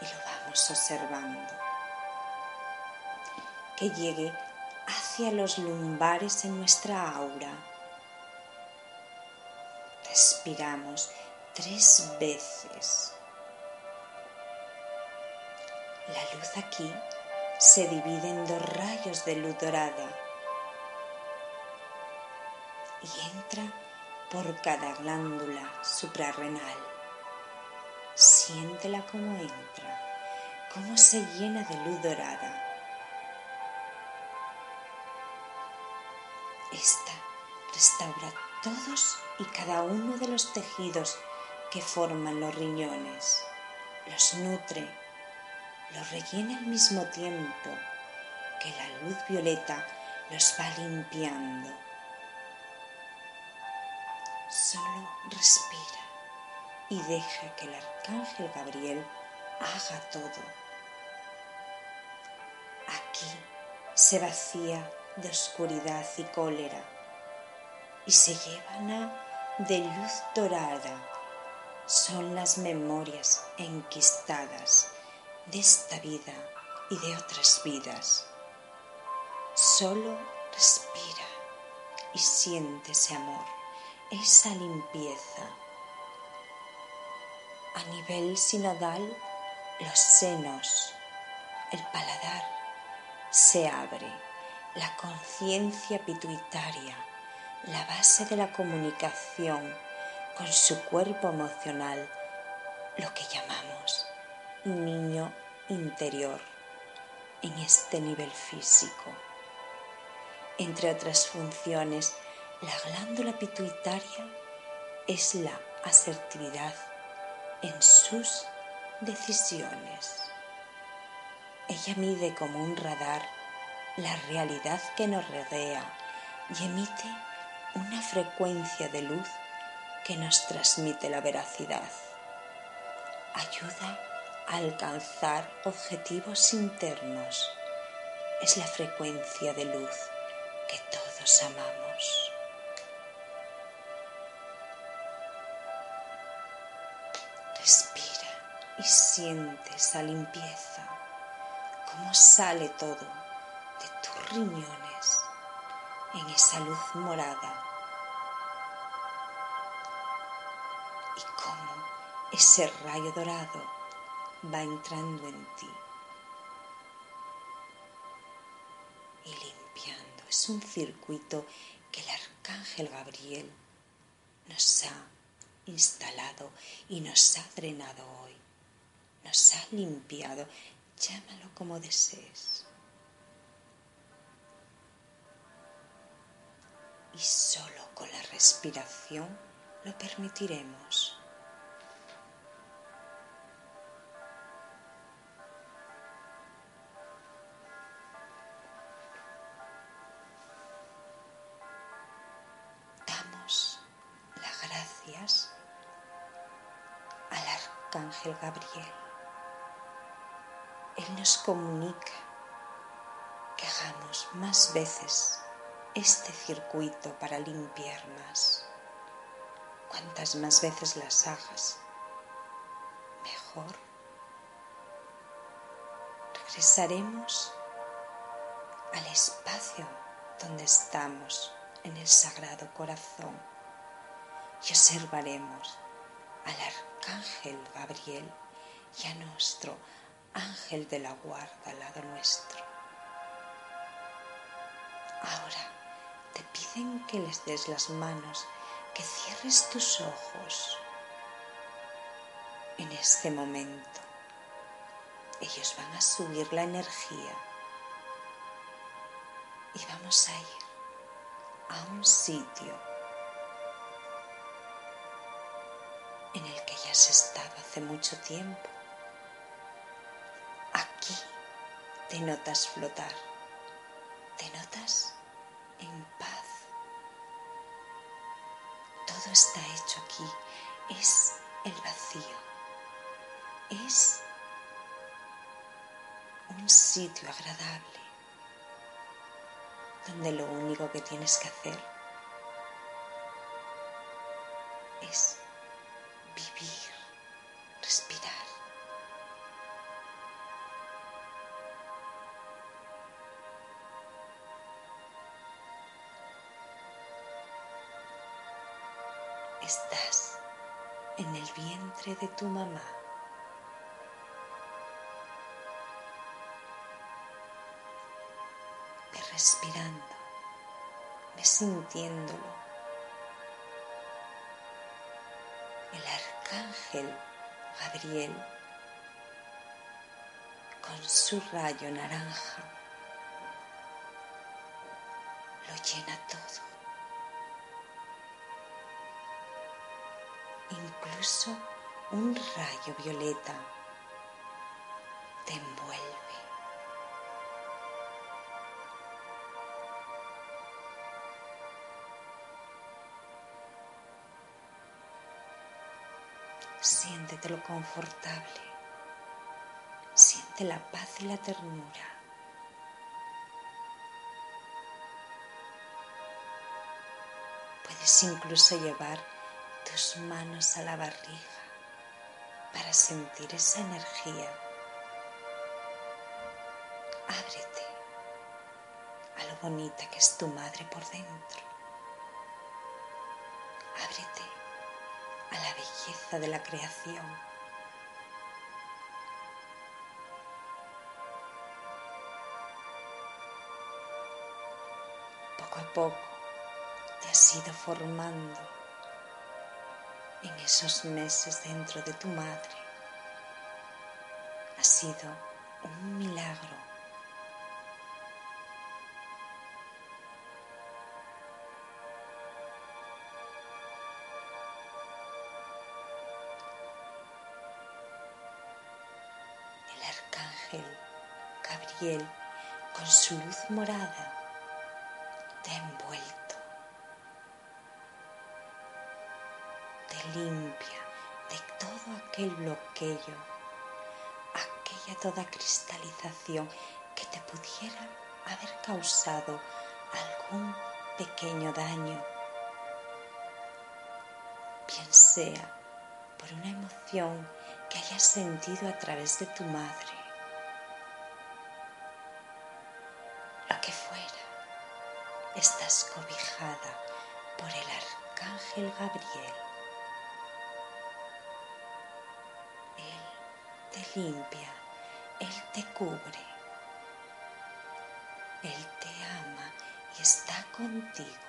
Y 0.00 0.04
lo 0.04 0.24
vamos 0.24 0.70
observando. 0.70 1.52
Que 3.76 3.90
llegue 3.90 4.32
hacia 4.86 5.32
los 5.32 5.58
lumbares 5.58 6.44
en 6.44 6.58
nuestra 6.58 7.10
aura 7.10 7.50
Respiramos 10.18 11.12
tres 11.54 12.12
veces. 12.18 13.14
La 16.08 16.34
luz 16.34 16.56
aquí 16.56 16.92
se 17.60 17.86
divide 17.86 18.28
en 18.28 18.44
dos 18.48 18.60
rayos 18.60 19.24
de 19.24 19.36
luz 19.36 19.56
dorada 19.60 20.08
y 23.00 23.36
entra 23.36 23.62
por 24.32 24.60
cada 24.60 24.92
glándula 24.94 25.84
suprarrenal. 25.84 26.78
Siéntela 28.16 29.06
como 29.12 29.38
entra, 29.38 30.66
cómo 30.74 30.96
se 30.96 31.20
llena 31.36 31.62
de 31.62 31.76
luz 31.84 32.02
dorada. 32.02 32.64
Esta 36.72 37.12
restaura 37.72 38.47
todos 38.62 39.18
y 39.38 39.44
cada 39.44 39.82
uno 39.82 40.16
de 40.16 40.28
los 40.28 40.52
tejidos 40.52 41.18
que 41.70 41.80
forman 41.80 42.40
los 42.40 42.54
riñones, 42.54 43.44
los 44.06 44.34
nutre, 44.34 44.88
los 45.94 46.10
rellena 46.10 46.58
al 46.58 46.66
mismo 46.66 47.04
tiempo 47.06 47.70
que 48.60 48.70
la 48.70 48.88
luz 49.02 49.16
violeta 49.28 49.86
los 50.30 50.54
va 50.58 50.68
limpiando. 50.78 51.70
Solo 54.50 55.08
respira 55.30 56.02
y 56.88 57.00
deja 57.02 57.54
que 57.56 57.66
el 57.66 57.74
arcángel 57.74 58.50
Gabriel 58.54 59.06
haga 59.60 60.00
todo. 60.10 60.42
Aquí 62.88 63.30
se 63.94 64.18
vacía 64.18 64.90
de 65.16 65.28
oscuridad 65.28 66.06
y 66.16 66.22
cólera 66.24 66.97
y 68.08 68.10
se 68.10 68.34
llevan 68.34 69.12
de 69.58 69.80
luz 69.80 70.12
dorada. 70.34 70.96
Son 71.84 72.34
las 72.34 72.56
memorias 72.56 73.44
enquistadas 73.58 74.88
de 75.44 75.60
esta 75.60 75.98
vida 75.98 76.32
y 76.88 76.96
de 76.96 77.16
otras 77.18 77.60
vidas. 77.62 78.26
Solo 79.54 80.16
respira 80.54 81.26
y 82.14 82.18
siente 82.18 82.92
ese 82.92 83.14
amor, 83.14 83.44
esa 84.10 84.48
limpieza. 84.54 85.42
A 87.74 87.84
nivel 87.90 88.38
sinodal, 88.38 89.16
los 89.80 89.98
senos, 89.98 90.94
el 91.72 91.82
paladar 91.92 92.42
se 93.30 93.68
abre, 93.68 94.10
la 94.76 94.96
conciencia 94.96 95.98
pituitaria, 96.06 97.07
la 97.64 97.84
base 97.86 98.24
de 98.26 98.36
la 98.36 98.52
comunicación 98.52 99.74
con 100.36 100.46
su 100.46 100.80
cuerpo 100.84 101.28
emocional, 101.28 102.08
lo 102.96 103.12
que 103.14 103.24
llamamos 103.24 104.06
niño 104.64 105.32
interior 105.68 106.40
en 107.42 107.52
este 107.58 108.00
nivel 108.00 108.30
físico. 108.30 109.12
Entre 110.58 110.90
otras 110.90 111.26
funciones, 111.26 112.14
la 112.62 112.72
glándula 112.90 113.38
pituitaria 113.38 114.26
es 115.06 115.34
la 115.34 115.58
asertividad 115.84 116.74
en 117.62 117.82
sus 117.82 118.44
decisiones. 119.00 120.22
Ella 121.68 121.94
mide 121.96 122.34
como 122.34 122.62
un 122.62 122.76
radar 122.76 123.22
la 123.96 124.14
realidad 124.28 124.80
que 124.96 125.06
nos 125.06 125.28
rodea 125.28 125.82
y 126.58 126.64
emite 126.64 127.27
una 127.74 128.00
frecuencia 128.02 128.88
de 128.88 129.02
luz 129.02 129.28
que 130.04 130.16
nos 130.16 130.46
transmite 130.46 131.10
la 131.10 131.20
veracidad. 131.20 131.90
Ayuda 133.34 133.98
alcanzar 134.48 135.46
objetivos 135.64 136.54
internos. 136.54 137.50
Es 138.40 138.56
la 138.56 138.64
frecuencia 138.64 139.52
de 139.52 139.66
luz 139.66 139.96
que 140.68 140.78
todos 140.90 141.42
amamos. 141.42 142.32
Respira 147.58 148.30
y 148.78 148.82
siente 148.84 149.74
esa 149.76 150.02
limpieza, 150.02 150.88
cómo 151.90 152.14
sale 152.14 152.70
todo 152.70 152.96
de 152.96 153.88
tus 154.02 154.30
riñones 154.30 154.87
en 156.14 156.28
esa 156.30 156.60
luz 156.60 156.78
morada 156.94 157.64
y 161.16 161.42
cómo 161.42 161.72
ese 162.32 162.66
rayo 162.84 163.12
dorado 163.12 163.62
va 164.52 164.62
entrando 164.62 165.28
en 165.28 165.44
ti 165.56 165.70
y 169.24 169.30
limpiando. 169.30 170.24
Es 170.28 170.48
un 170.48 170.62
circuito 170.62 171.44
que 171.90 172.00
el 172.00 172.08
arcángel 172.10 172.88
Gabriel 172.88 173.50
nos 174.48 174.84
ha 174.84 175.06
instalado 175.66 176.50
y 176.88 177.00
nos 177.00 177.36
ha 177.38 177.44
drenado 177.56 178.04
hoy. 178.22 178.36
Nos 179.24 179.54
ha 179.54 179.66
limpiado. 179.72 180.46
Llámalo 180.98 181.50
como 181.54 181.78
desees. 181.78 182.64
Y 187.18 187.20
solo 187.20 187.82
con 187.94 188.08
la 188.12 188.22
respiración 188.30 189.28
lo 189.84 189.98
permitiremos. 189.98 191.18
Ángel 208.08 208.36
Gabriel. 208.40 208.92
Él 210.96 211.16
nos 211.16 211.38
comunica 211.38 212.12
que 213.56 213.66
hagamos 213.66 214.28
más 214.34 214.72
veces 214.72 215.37
este 215.98 216.32
circuito 216.32 217.12
para 217.18 217.40
limpiar 217.40 218.06
más. 218.20 218.64
Cuantas 219.88 220.36
más 220.36 220.62
veces 220.62 220.96
las 220.96 221.26
hagas, 221.26 221.78
mejor. 223.24 223.74
Regresaremos 226.34 227.52
al 228.94 229.06
espacio 229.06 229.88
donde 230.40 230.62
estamos 230.62 231.52
en 231.82 231.96
el 231.96 232.06
Sagrado 232.06 232.72
Corazón 232.74 233.36
y 234.62 234.70
observaremos 234.70 235.78
al 236.44 236.56
arcángel 236.60 237.58
Gabriel 237.74 238.32
y 239.02 239.06
a 239.08 239.14
nuestro 239.16 239.76
ángel 240.32 240.88
de 240.88 241.00
la 241.00 241.12
guarda 241.24 241.58
al 241.66 241.80
lado 241.80 242.02
nuestro. 242.02 242.64
Ahora 245.22 245.77
te 246.38 246.44
piden 246.52 247.04
que 247.08 247.18
les 247.18 247.44
des 247.46 247.66
las 247.66 247.90
manos, 247.90 248.46
que 248.94 249.02
cierres 249.02 249.68
tus 249.70 250.00
ojos. 250.00 250.78
En 252.78 252.92
este 252.92 253.28
momento 253.30 254.00
ellos 255.40 255.74
van 255.76 255.92
a 255.96 256.00
subir 256.00 256.52
la 256.52 256.62
energía 256.62 257.34
y 259.74 259.84
vamos 259.86 260.28
a 260.28 260.32
ir 260.32 260.62
a 261.70 261.92
un 261.92 262.04
sitio 262.04 262.74
en 266.34 266.46
el 266.46 266.64
que 266.64 266.74
ya 266.84 266.92
has 266.92 267.10
estado 267.10 267.52
hace 267.58 267.80
mucho 267.80 268.16
tiempo. 268.18 268.68
Aquí 270.72 271.16
te 272.08 272.20
notas 272.20 272.68
flotar, 272.68 273.12
te 274.36 274.48
notas 274.50 275.14
en 275.80 276.04
Está 279.32 279.60
hecho 279.60 280.00
aquí, 280.04 280.24
es 280.98 281.34
el 281.64 281.72
vacío, 281.72 282.36
es 283.86 284.20
un 286.48 286.68
sitio 286.68 287.28
agradable 287.28 288.00
donde 290.06 290.32
lo 290.32 290.46
único 290.46 290.90
que 290.90 291.02
tienes 291.02 291.36
que 291.36 291.48
hacer 291.48 291.97
de 312.14 312.28
tu 312.28 312.46
mamá. 312.46 312.80
Ve 319.12 319.20
respirando, 319.32 320.14
ve 321.36 321.44
sintiéndolo. 321.44 322.58
El 325.92 326.02
arcángel 326.06 327.16
Gabriel 327.80 328.34
con 330.80 331.02
su 331.08 331.40
rayo 331.52 331.90
naranja 331.90 332.62
lo 335.66 335.74
llena 335.82 336.18
todo. 336.28 336.68
Incluso 340.70 341.56
un 342.10 342.34
rayo 342.34 342.94
violeta 343.04 343.54
te 345.44 345.52
envuelve. 345.52 346.08
Siéntetelo 356.80 357.62
confortable. 357.62 358.60
Siente 360.14 360.64
la 360.64 360.78
paz 360.90 361.20
y 361.20 361.26
la 361.26 361.36
ternura. 361.36 362.06
Puedes 367.84 368.22
incluso 368.22 368.78
llevar 368.78 369.18
tus 369.84 370.16
manos 370.16 370.76
a 370.78 370.82
la 370.82 370.96
barriga 370.96 371.57
para 372.78 372.92
sentir 372.92 373.52
esa 373.52 373.80
energía. 373.80 374.48
Ábrete 377.26 377.84
a 379.36 379.44
lo 379.44 379.56
bonita 379.60 380.08
que 380.08 380.18
es 380.18 380.38
tu 380.38 380.46
madre 380.46 380.84
por 380.84 381.04
dentro. 381.10 381.60
Ábrete 383.96 384.44
a 385.50 385.54
la 385.54 385.74
belleza 385.74 386.38
de 386.38 386.46
la 386.46 386.62
creación. 386.62 387.26
Poco 395.58 395.80
a 395.80 395.92
poco 395.94 396.16
te 397.22 397.28
has 397.28 397.56
ido 397.56 397.72
formando 397.72 398.77
en 400.42 400.54
esos 400.60 401.04
meses 401.04 401.62
dentro 401.64 402.00
de 402.02 402.12
tu 402.14 402.28
madre. 402.28 402.76
Ha 404.78 404.84
sido 404.84 405.36
un 405.82 406.18
milagro. 406.18 406.76
El 419.94 420.02
arcángel 420.02 420.98
Gabriel 421.68 422.28
con 422.94 423.06
su 423.06 423.36
luz 423.38 423.56
morada 423.70 424.37
de 431.50 431.58
todo 431.78 432.16
aquel 432.26 432.50
bloqueo, 432.50 433.34
aquella 434.54 435.18
toda 435.20 435.44
cristalización 435.50 436.68
que 437.14 437.24
te 437.26 437.40
pudiera 437.40 438.00
haber 438.46 438.80
causado 438.82 439.60
algún 440.12 440.74
pequeño 441.16 441.72
daño, 441.72 442.24
bien 444.86 445.12
sea 445.12 445.74
por 446.38 446.52
una 446.52 446.70
emoción 446.70 447.48
que 447.90 447.98
hayas 447.98 448.22
sentido 448.22 448.88
a 448.88 448.98
través 448.98 449.38
de 449.38 449.46
tu 449.46 449.64
madre, 449.64 450.12
lo 453.68 453.80
que 453.80 453.92
fuera 453.92 454.28
estás 455.56 456.12
cobijada 456.14 456.90
por 457.58 457.68
el 457.68 457.86
arcángel 457.90 458.92
Gabriel. 458.98 459.67
Limpia, 464.14 464.72
Él 465.40 465.62
te 465.72 465.84
cubre, 465.92 466.44
Él 468.62 468.86
te 469.00 469.24
ama 469.24 469.72
y 470.18 470.22
está 470.22 470.64
contigo. 470.76 471.48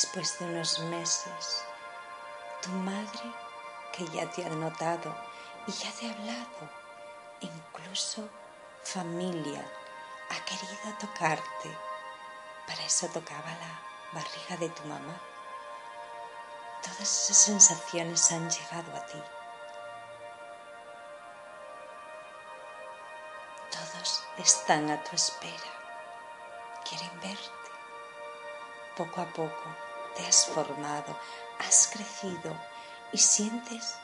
después 0.00 0.38
de 0.38 0.46
unos 0.46 0.78
meses, 0.84 1.62
tu 2.62 2.70
madre, 2.70 3.20
que 3.92 4.06
ya 4.08 4.30
te 4.30 4.44
ha 4.44 4.48
notado 4.48 5.14
y 5.70 5.72
ya 5.72 5.92
te 5.92 6.08
ha 6.08 6.12
hablado, 6.12 6.68
incluso 7.40 8.28
familia, 8.82 9.64
ha 10.30 10.44
querido 10.44 10.98
tocarte. 10.98 11.70
Para 12.66 12.82
eso 12.82 13.06
tocaba 13.08 13.50
la 13.60 13.80
barriga 14.12 14.56
de 14.58 14.68
tu 14.70 14.82
mamá. 14.88 15.20
Todas 16.82 17.00
esas 17.00 17.36
sensaciones 17.36 18.32
han 18.32 18.50
llegado 18.50 18.96
a 18.96 19.06
ti. 19.06 19.22
Todos 23.70 24.24
están 24.38 24.90
a 24.90 25.02
tu 25.04 25.14
espera. 25.14 25.70
Quieren 26.88 27.20
verte 27.20 27.60
poco 28.96 29.20
a 29.20 29.26
poco 29.26 29.76
te 30.16 30.26
has 30.26 30.46
formado, 30.46 31.16
has 31.60 31.86
crecido 31.86 32.54
y 33.12 33.18
sientes 33.18 33.94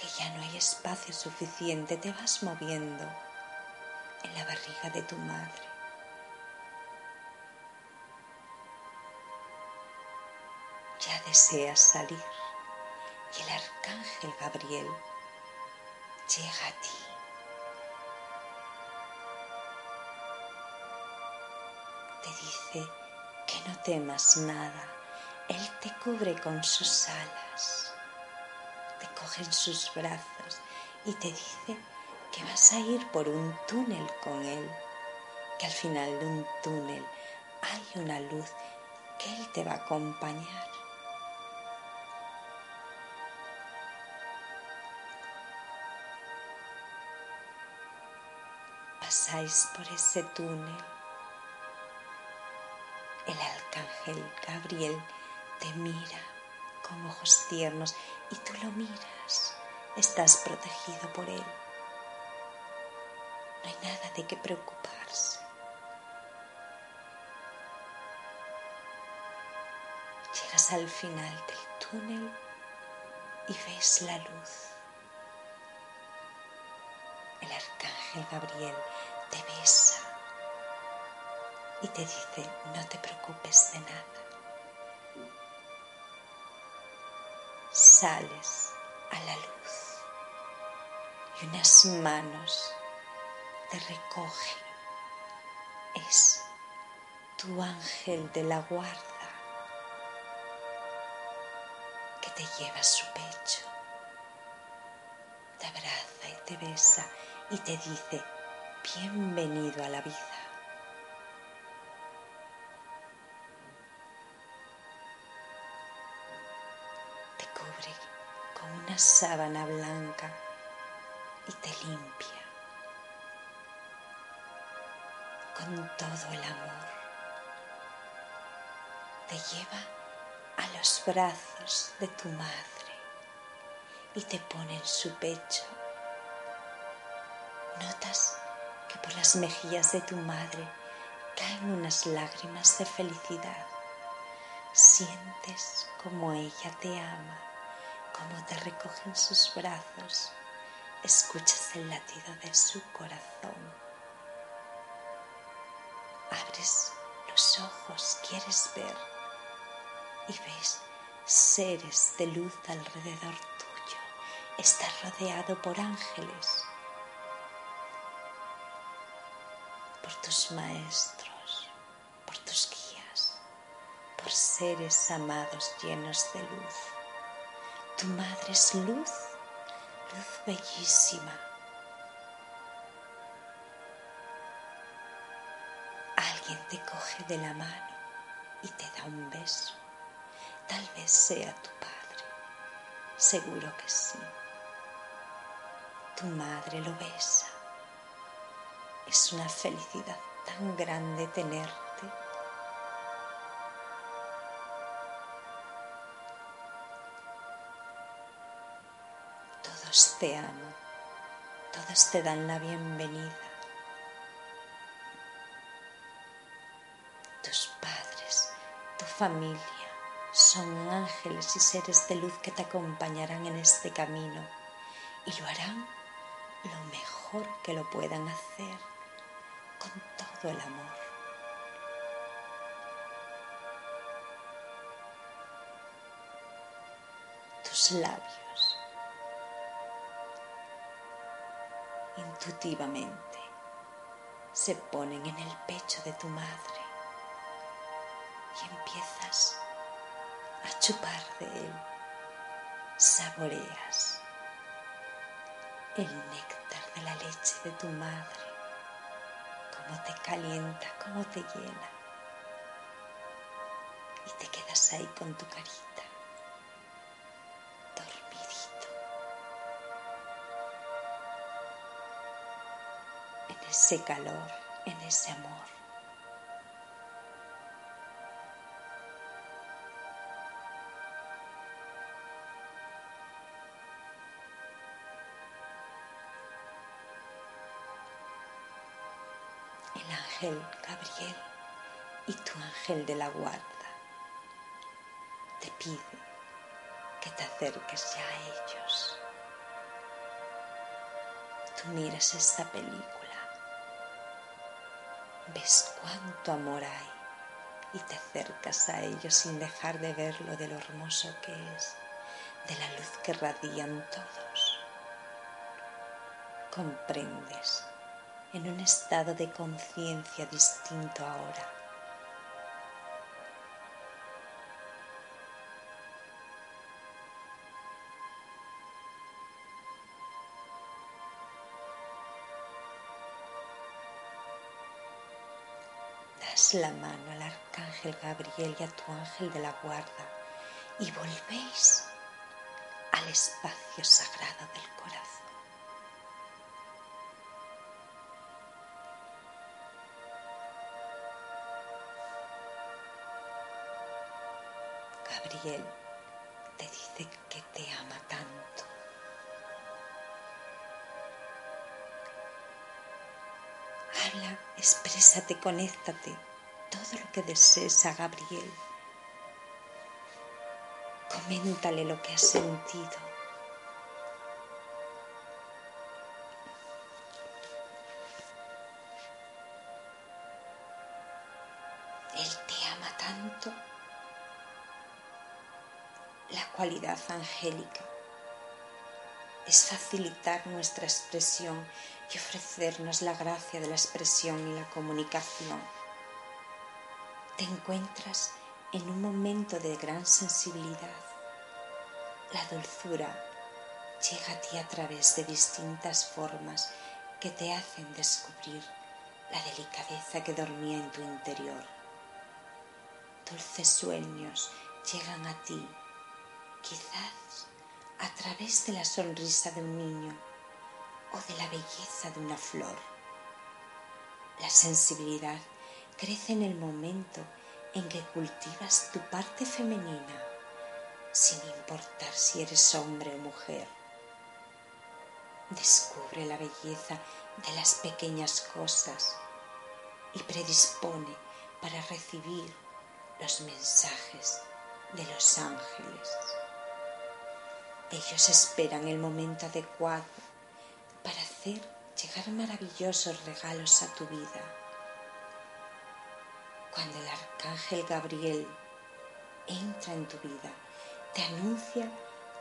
que 0.00 0.08
ya 0.08 0.30
no 0.30 0.42
hay 0.42 0.56
espacio 0.56 1.12
suficiente, 1.12 1.96
te 1.98 2.12
vas 2.12 2.42
moviendo 2.42 3.04
en 4.22 4.34
la 4.34 4.44
barriga 4.44 4.90
de 4.94 5.02
tu 5.02 5.16
madre. 5.16 5.62
Ya 11.06 11.20
deseas 11.26 11.80
salir 11.80 12.24
y 13.38 13.42
el 13.42 13.50
arcángel 13.50 14.34
Gabriel 14.40 14.86
llega 16.36 16.66
a 16.66 16.80
ti. 16.80 16.88
Te 22.22 22.28
dice, 22.28 22.90
que 23.46 23.68
no 23.68 23.76
temas 23.82 24.36
nada. 24.38 24.88
Él 25.48 25.70
te 25.80 25.92
cubre 26.04 26.40
con 26.40 26.62
sus 26.62 27.08
alas, 27.08 27.89
te 29.00 29.06
coge 29.14 29.42
en 29.42 29.52
sus 29.52 29.92
brazos 29.94 30.60
y 31.04 31.12
te 31.14 31.28
dice 31.28 31.76
que 32.32 32.44
vas 32.44 32.72
a 32.72 32.78
ir 32.78 33.06
por 33.10 33.28
un 33.28 33.56
túnel 33.66 34.06
con 34.22 34.44
Él, 34.44 34.70
que 35.58 35.66
al 35.66 35.72
final 35.72 36.20
de 36.20 36.26
un 36.26 36.46
túnel 36.62 37.04
hay 37.62 38.02
una 38.02 38.20
luz 38.20 38.46
que 39.18 39.34
Él 39.34 39.52
te 39.52 39.64
va 39.64 39.72
a 39.72 39.76
acompañar. 39.76 40.70
Pasáis 49.00 49.68
por 49.74 49.86
ese 49.92 50.22
túnel 50.34 50.84
el 53.26 53.40
arcángel 53.40 54.32
Gabriel 54.46 55.00
te 55.60 55.72
mira 55.74 56.18
con 56.90 57.06
ojos 57.06 57.46
tiernos 57.48 57.94
y 58.30 58.34
tú 58.36 58.52
lo 58.62 58.70
miras. 58.72 59.54
Estás 59.96 60.38
protegido 60.38 61.12
por 61.12 61.28
él. 61.28 61.44
No 63.62 63.70
hay 63.70 63.76
nada 63.82 64.10
de 64.16 64.26
qué 64.26 64.36
preocuparse. 64.36 65.38
Llegas 70.34 70.72
al 70.72 70.88
final 70.88 71.46
del 71.46 71.88
túnel 71.90 72.32
y 73.48 73.52
ves 73.52 74.02
la 74.02 74.18
luz. 74.18 74.50
El 77.40 77.52
arcángel 77.52 78.26
Gabriel 78.30 78.76
te 79.30 79.42
besa 79.42 80.00
y 81.82 81.88
te 81.88 82.02
dice, 82.02 82.50
no 82.74 82.86
te 82.88 82.98
preocupes 82.98 83.72
de 83.72 83.80
nada. 83.80 84.29
Sales 88.00 88.72
a 89.10 89.20
la 89.26 89.36
luz 89.36 89.98
y 91.38 91.44
unas 91.44 91.84
manos 92.02 92.74
te 93.70 93.78
recogen. 93.78 94.58
Es 96.08 96.42
tu 97.36 97.60
ángel 97.60 98.32
de 98.32 98.44
la 98.44 98.60
guarda 98.70 99.28
que 102.22 102.30
te 102.30 102.42
lleva 102.58 102.78
a 102.78 102.82
su 102.82 103.04
pecho, 103.12 103.66
te 105.58 105.66
abraza 105.66 106.26
y 106.26 106.46
te 106.46 106.56
besa 106.56 107.06
y 107.50 107.58
te 107.58 107.72
dice, 107.72 108.24
bienvenido 108.94 109.84
a 109.84 109.90
la 109.90 110.00
vida. 110.00 110.29
Sábana 119.00 119.64
blanca 119.64 120.30
y 121.48 121.52
te 121.52 121.70
limpia 121.86 122.28
con 125.56 125.90
todo 125.96 126.32
el 126.32 126.44
amor. 126.44 126.86
Te 129.28 129.36
lleva 129.36 129.78
a 130.58 130.76
los 130.76 131.02
brazos 131.06 131.92
de 131.98 132.08
tu 132.08 132.28
madre 132.28 132.92
y 134.14 134.22
te 134.22 134.38
pone 134.38 134.76
en 134.76 134.86
su 134.86 135.14
pecho. 135.14 135.64
Notas 137.80 138.36
que 138.88 138.98
por 138.98 139.14
las 139.14 139.36
mejillas 139.36 139.92
de 139.92 140.02
tu 140.02 140.16
madre 140.16 140.68
caen 141.36 141.72
unas 141.72 142.04
lágrimas 142.04 142.76
de 142.76 142.84
felicidad. 142.84 143.66
Sientes 144.74 145.88
como 146.02 146.34
ella 146.34 146.70
te 146.80 147.00
ama, 147.00 147.49
como 148.20 148.44
te 148.44 148.54
recoge 148.56 149.02
en 149.06 149.16
sus 149.16 149.52
brazos. 149.54 150.30
Escuchas 151.02 151.76
el 151.76 151.88
latido 151.88 152.34
de 152.42 152.54
su 152.54 152.82
corazón. 152.92 153.74
Abres 156.30 156.92
los 157.28 157.60
ojos, 157.60 158.18
quieres 158.28 158.70
ver 158.76 158.96
y 160.28 160.32
ves 160.32 160.80
seres 161.24 162.14
de 162.18 162.26
luz 162.26 162.52
alrededor 162.68 163.34
tuyo. 163.34 163.98
Estás 164.58 164.92
rodeado 165.02 165.60
por 165.62 165.78
ángeles, 165.80 166.64
por 170.02 170.14
tus 170.16 170.50
maestros, 170.52 171.68
por 172.26 172.36
tus 172.38 172.68
guías, 172.70 173.38
por 174.16 174.30
seres 174.30 175.10
amados 175.10 175.72
llenos 175.82 176.26
de 176.34 176.40
luz. 176.42 176.89
Tu 178.00 178.06
madre 178.06 178.52
es 178.52 178.74
luz, 178.74 179.10
luz 180.14 180.40
bellísima 180.46 181.50
te 186.70 186.78
coge 186.82 187.24
de 187.24 187.36
la 187.38 187.52
mano 187.54 187.96
y 188.62 188.68
te 188.68 188.84
da 188.96 189.04
un 189.04 189.28
beso. 189.30 189.74
Tal 190.68 190.88
vez 190.96 191.10
sea 191.10 191.52
tu 191.56 191.70
padre, 191.80 192.24
seguro 193.16 193.76
que 193.76 193.88
sí. 193.88 194.18
Tu 196.16 196.26
madre 196.26 196.80
lo 196.80 196.94
besa. 196.96 197.46
Es 199.06 199.32
una 199.32 199.48
felicidad 199.48 200.18
tan 200.46 200.76
grande 200.76 201.26
tenerte. 201.28 201.89
Todos 209.90 210.16
te 210.20 210.36
aman, 210.36 210.76
todos 211.72 212.10
te 212.12 212.22
dan 212.22 212.46
la 212.46 212.60
bienvenida. 212.60 213.36
familia 219.20 219.60
son 220.32 220.88
ángeles 220.88 221.54
y 221.54 221.60
seres 221.60 222.08
de 222.08 222.14
luz 222.14 222.32
que 222.38 222.52
te 222.52 222.62
acompañarán 222.62 223.46
en 223.46 223.56
este 223.56 223.90
camino 223.90 224.40
y 225.26 225.38
lo 225.38 225.46
harán 225.46 225.86
lo 226.64 226.84
mejor 226.90 227.46
que 227.62 227.74
lo 227.74 227.90
puedan 227.90 228.26
hacer 228.28 228.78
con 229.78 229.90
todo 230.16 230.52
el 230.52 230.60
amor. 230.60 230.92
Tus 237.62 237.90
labios 237.90 238.39
intuitivamente 242.40 243.38
se 244.52 244.74
ponen 244.74 245.24
en 245.26 245.36
el 245.36 245.56
pecho 245.66 246.00
de 246.04 246.12
tu 246.14 246.26
madre 246.28 246.80
y 248.56 248.74
empiezas 248.74 249.58
a 250.64 250.78
chupar 250.78 251.22
de 251.38 251.46
él. 251.46 251.74
Saboreas 252.96 254.22
el 255.96 256.06
néctar 256.06 256.94
de 256.94 257.02
la 257.02 257.14
leche 257.16 257.56
de 257.64 257.70
tu 257.72 257.88
madre, 257.88 258.40
cómo 259.76 260.02
te 260.02 260.14
calienta, 260.22 260.86
cómo 261.04 261.24
te 261.24 261.40
llena. 261.40 261.90
Y 264.26 264.30
te 264.38 264.46
quedas 264.48 264.92
ahí 264.94 265.06
con 265.18 265.34
tu 265.34 265.46
carita, 265.46 265.89
ese 273.90 274.04
calor, 274.04 274.48
en 274.86 275.00
ese 275.00 275.32
amor. 275.32 275.50
el 289.96 290.12
ángel 290.12 290.66
Gabriel 290.86 291.36
y 292.28 292.32
tu 292.32 292.52
ángel 292.62 293.04
de 293.06 293.16
la 293.16 293.28
guarda 293.28 293.60
te 295.60 295.68
pide 295.72 295.98
que 297.20 297.30
te 297.30 297.42
acerques 297.42 298.14
ya 298.14 298.22
a 298.22 298.36
ellos. 298.36 299.18
Tú 301.82 301.88
miras 301.88 302.34
esta 302.34 302.64
película, 302.70 303.09
ves 305.54 305.92
cuánto 306.00 306.52
amor 306.52 306.82
hay 306.84 307.10
y 307.92 307.98
te 307.98 308.14
acercas 308.14 308.88
a 308.88 309.00
ellos 309.02 309.34
sin 309.34 309.58
dejar 309.58 309.98
de 309.98 310.12
ver 310.14 310.40
lo 310.42 310.56
de 310.56 310.68
lo 310.68 310.76
hermoso 310.76 311.34
que 311.42 311.52
es, 311.76 311.94
de 312.68 312.76
la 312.76 312.88
luz 312.96 313.10
que 313.22 313.32
radian 313.32 314.06
todos. 314.10 314.78
Comprendes 316.74 317.84
en 318.52 318.68
un 318.68 318.80
estado 318.80 319.34
de 319.34 319.50
conciencia 319.50 320.46
distinto 320.46 321.24
ahora. 321.24 321.79
La 336.72 336.92
mano 336.92 337.32
al 337.32 337.42
arcángel 337.42 338.16
Gabriel 338.22 338.76
y 338.78 338.82
a 338.84 338.86
tu 338.86 339.10
ángel 339.10 339.52
de 339.52 339.58
la 339.58 339.72
guarda 339.82 340.24
y 341.00 341.10
volvéis 341.10 342.04
al 343.10 343.26
espacio 343.26 344.04
sagrado 344.04 344.68
del 344.72 344.88
corazón. 344.94 345.50
Gabriel 355.28 355.84
te 356.76 356.84
dice 356.84 357.28
que 357.48 357.62
te 357.74 357.92
ama 357.94 358.16
tanto. 358.28 358.84
Habla, 364.22 364.56
exprésate, 364.76 365.58
conéctate, 365.58 366.49
todo 366.90 367.20
lo 367.20 367.32
que 367.32 367.42
desees 367.42 368.04
a 368.06 368.14
Gabriel. 368.14 368.70
Coméntale 371.32 372.04
lo 372.04 372.20
que 372.22 372.32
has 372.32 372.42
sentido. 372.42 373.30
cualidad 386.80 387.18
angélica. 387.28 388.00
Es 389.66 389.84
facilitar 389.84 390.66
nuestra 390.66 391.04
expresión 391.04 391.86
y 392.32 392.38
ofrecernos 392.38 393.20
la 393.20 393.34
gracia 393.34 393.80
de 393.80 393.86
la 393.86 393.96
expresión 393.96 394.66
y 394.66 394.80
la 394.80 394.88
comunicación. 394.88 395.78
Te 397.60 397.66
encuentras 397.66 398.52
en 398.90 399.02
un 399.10 399.20
momento 399.20 399.78
de 399.78 399.94
gran 399.98 400.24
sensibilidad. 400.24 401.20
La 402.54 402.64
dulzura 402.74 403.38
llega 404.30 404.52
a 404.54 404.60
ti 404.62 404.78
a 404.78 404.88
través 404.88 405.36
de 405.36 405.44
distintas 405.44 406.24
formas 406.24 406.90
que 407.38 407.50
te 407.50 407.70
hacen 407.74 408.10
descubrir 408.14 408.82
la 409.52 409.62
delicadeza 409.62 410.42
que 410.42 410.54
dormía 410.54 410.96
en 410.96 411.12
tu 411.12 411.20
interior. 411.20 411.84
Dulces 413.50 413.88
sueños 413.90 414.70
llegan 415.12 415.46
a 415.46 415.62
ti, 415.64 415.86
quizás 416.80 417.66
a 418.20 418.34
través 418.36 418.86
de 418.86 418.94
la 418.94 419.04
sonrisa 419.04 419.70
de 419.72 419.82
un 419.82 419.98
niño 419.98 420.34
o 421.34 421.52
de 421.52 421.58
la 421.58 421.68
belleza 421.68 422.30
de 422.30 422.40
una 422.40 422.56
flor. 422.56 422.96
La 424.60 424.70
sensibilidad 424.70 425.58
crece 426.20 426.52
en 426.52 426.62
el 426.62 426.74
momento 426.74 427.40
en 427.94 428.06
que 428.10 428.20
cultivas 428.34 429.10
tu 429.10 429.18
parte 429.30 429.64
femenina, 429.64 430.44
sin 431.32 431.58
importar 431.66 432.32
si 432.34 432.60
eres 432.60 432.94
hombre 432.94 433.34
o 433.34 433.38
mujer. 433.38 433.88
Descubre 435.70 436.44
la 436.44 436.58
belleza 436.58 437.18
de 437.66 437.72
las 437.74 437.94
pequeñas 437.94 438.60
cosas 438.74 439.34
y 440.34 440.42
predispone 440.42 441.34
para 441.80 442.02
recibir 442.02 442.70
los 443.40 443.62
mensajes 443.62 444.60
de 445.14 445.24
los 445.24 445.58
ángeles. 445.58 446.28
Ellos 448.10 448.48
esperan 448.50 449.08
el 449.08 449.16
momento 449.16 449.64
adecuado 449.64 450.24
para 451.24 451.40
hacer 451.40 451.80
llegar 452.20 452.48
maravillosos 452.48 453.42
regalos 453.46 454.02
a 454.02 454.14
tu 454.14 454.26
vida. 454.26 454.79
Cuando 456.94 457.18
el 457.18 457.28
arcángel 457.28 458.04
Gabriel 458.08 458.66
entra 459.66 460.12
en 460.12 460.26
tu 460.26 460.38
vida, 460.38 460.70
te 461.34 461.42
anuncia 461.42 462.10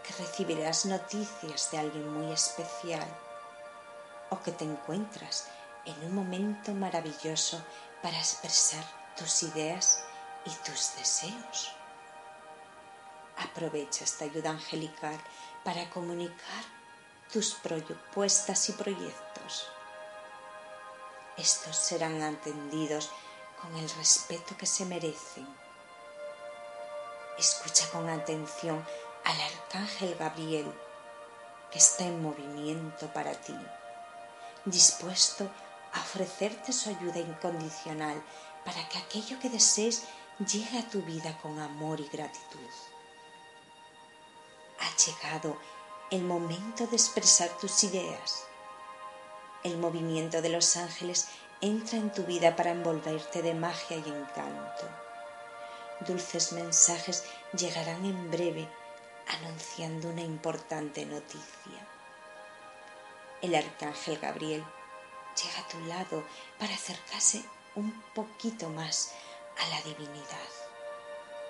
que 0.04 0.24
recibirás 0.24 0.86
noticias 0.86 1.72
de 1.72 1.80
alguien 1.80 2.08
muy 2.14 2.32
especial 2.32 3.08
o 4.30 4.40
que 4.42 4.52
te 4.52 4.66
encuentras 4.66 5.48
en 5.86 6.04
un 6.04 6.14
momento 6.14 6.72
maravilloso 6.74 7.64
para 8.04 8.18
expresar 8.18 8.84
tus 9.18 9.44
ideas 9.44 10.04
y 10.46 10.52
tus 10.52 10.96
deseos. 10.96 11.74
Aprovecha 13.38 14.04
esta 14.04 14.26
ayuda 14.26 14.52
angelical 14.52 15.20
para 15.64 15.90
comunicar 15.90 16.64
tus 17.32 17.56
propuestas 17.56 18.70
y 18.70 18.74
proyectos. 18.74 19.68
Estos 21.38 21.76
serán 21.76 22.22
atendidos 22.22 23.12
con 23.62 23.76
el 23.78 23.90
respeto 23.92 24.56
que 24.58 24.66
se 24.66 24.86
merecen. 24.86 25.48
Escucha 27.38 27.90
con 27.92 28.10
atención 28.10 28.86
al 29.24 29.42
arcángel 29.42 30.16
Gabriel 30.16 30.74
que 31.72 31.78
está 31.78 32.06
en 32.06 32.22
movimiento 32.22 33.08
para 33.14 33.34
ti, 33.34 33.56
dispuesto 34.66 35.50
a 35.94 36.02
ofrecerte 36.02 36.74
su 36.74 36.90
ayuda 36.90 37.20
incondicional 37.20 38.22
para 38.66 38.88
que 38.90 38.98
aquello 38.98 39.40
que 39.40 39.50
desees 39.50 40.04
llegue 40.40 40.80
a 40.80 40.90
tu 40.90 41.02
vida 41.02 41.38
con 41.42 41.60
amor 41.60 42.00
y 42.00 42.08
gratitud. 42.08 42.70
Ha 44.80 44.96
llegado 44.96 45.58
el 46.12 46.24
momento 46.24 46.88
de 46.88 46.96
expresar 46.96 47.50
tus 47.60 47.84
ideas. 47.84 48.44
El 49.64 49.78
movimiento 49.78 50.42
de 50.42 50.50
los 50.50 50.78
ángeles 50.78 51.28
entra 51.62 51.98
en 51.98 52.12
tu 52.12 52.24
vida 52.24 52.56
para 52.56 52.72
envolverte 52.72 53.42
de 53.42 53.54
magia 53.54 53.98
y 53.98 54.10
encanto. 54.10 54.88
Dulces 56.02 56.54
mensajes 56.54 57.26
llegarán 57.54 58.06
en 58.06 58.32
breve 58.32 58.68
anunciando 59.28 60.10
una 60.10 60.22
importante 60.22 61.06
noticia. 61.06 61.88
El 63.42 63.56
arcángel 63.56 64.18
Gabriel 64.20 64.64
llega 65.42 65.60
a 65.60 65.68
tu 65.68 65.80
lado 65.86 66.24
para 66.58 66.74
acercarse 66.74 67.44
un 67.76 67.92
poquito 68.14 68.70
más 68.70 69.12
a 69.58 69.68
la 69.70 69.82
divinidad 69.82 70.50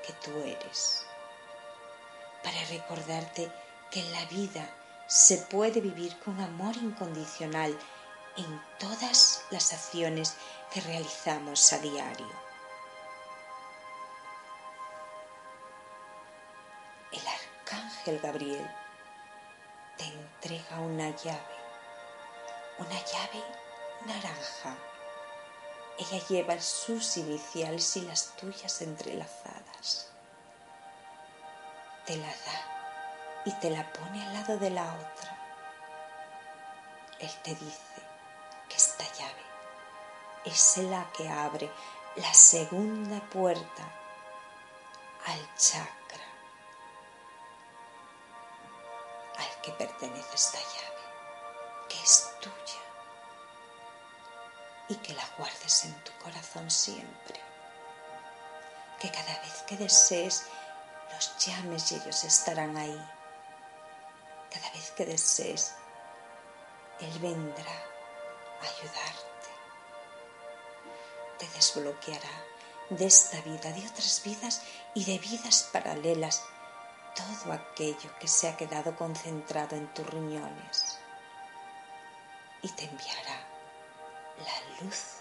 que 0.06 0.14
tú 0.14 0.32
eres, 0.42 1.06
para 2.44 2.64
recordarte 2.66 3.52
que 3.92 4.00
en 4.02 4.12
la 4.12 4.26
vida 4.26 4.70
se 5.08 5.38
puede 5.38 5.82
vivir 5.82 6.18
con 6.20 6.40
amor 6.40 6.76
incondicional 6.78 7.78
en 8.38 8.62
todas 8.80 9.44
las 9.50 9.74
acciones 9.74 10.36
que 10.72 10.82
realizamos 10.82 11.74
a 11.74 11.80
diario. 11.80 12.28
El 17.12 17.22
arcángel 17.28 18.20
Gabriel 18.20 18.70
te 19.98 20.06
entrega 20.06 20.80
una 20.80 21.10
llave, 21.10 21.56
una 22.78 23.06
llave 23.06 23.44
naranja. 24.06 24.78
Ella 25.98 26.26
lleva 26.28 26.62
sus 26.62 27.18
iniciales 27.18 27.98
y 27.98 28.02
las 28.02 28.36
tuyas 28.38 28.82
entrelazadas. 28.82 30.08
Te 32.06 32.16
la 32.16 32.28
da 32.28 33.44
y 33.46 33.52
te 33.60 33.70
la 33.70 33.92
pone 33.92 34.26
al 34.26 34.34
lado 34.34 34.58
de 34.58 34.70
la 34.70 34.84
otra. 34.84 35.38
Él 37.20 37.32
te 37.44 37.56
dice 37.56 37.99
esta 39.00 39.18
llave 39.18 39.44
es 40.46 40.78
la 40.78 41.10
que 41.12 41.30
abre 41.30 41.72
la 42.16 42.34
segunda 42.34 43.20
puerta 43.30 43.84
al 45.26 45.56
chakra 45.56 46.26
al 49.38 49.62
que 49.62 49.72
pertenece 49.72 50.36
esta 50.36 50.58
llave, 50.58 51.88
que 51.88 52.02
es 52.02 52.30
tuya 52.42 52.82
y 54.90 54.96
que 54.96 55.14
la 55.14 55.26
guardes 55.38 55.86
en 55.86 56.04
tu 56.04 56.12
corazón 56.18 56.70
siempre. 56.70 57.40
Que 59.00 59.10
cada 59.12 59.40
vez 59.40 59.64
que 59.66 59.78
desees 59.78 60.46
los 61.14 61.38
llames 61.38 61.92
y 61.92 61.96
ellos 61.96 62.24
estarán 62.26 62.76
ahí. 62.76 63.10
Cada 64.52 64.70
vez 64.72 64.92
que 64.92 65.06
desees, 65.06 65.74
Él 67.00 67.20
vendrá 67.20 67.99
ayudarte. 68.62 69.50
Te 71.38 71.48
desbloqueará 71.50 72.46
de 72.90 73.06
esta 73.06 73.40
vida, 73.42 73.72
de 73.72 73.88
otras 73.88 74.22
vidas 74.24 74.62
y 74.96 75.06
de 75.06 75.20
vidas 75.20 75.70
paralelas 75.72 76.44
todo 77.16 77.54
aquello 77.54 78.10
que 78.20 78.28
se 78.28 78.48
ha 78.48 78.56
quedado 78.56 78.96
concentrado 78.96 79.76
en 79.76 79.94
tus 79.94 80.08
riñones 80.08 81.00
y 82.62 82.70
te 82.70 82.86
enviará 82.86 83.46
la 84.38 84.84
luz 84.86 85.19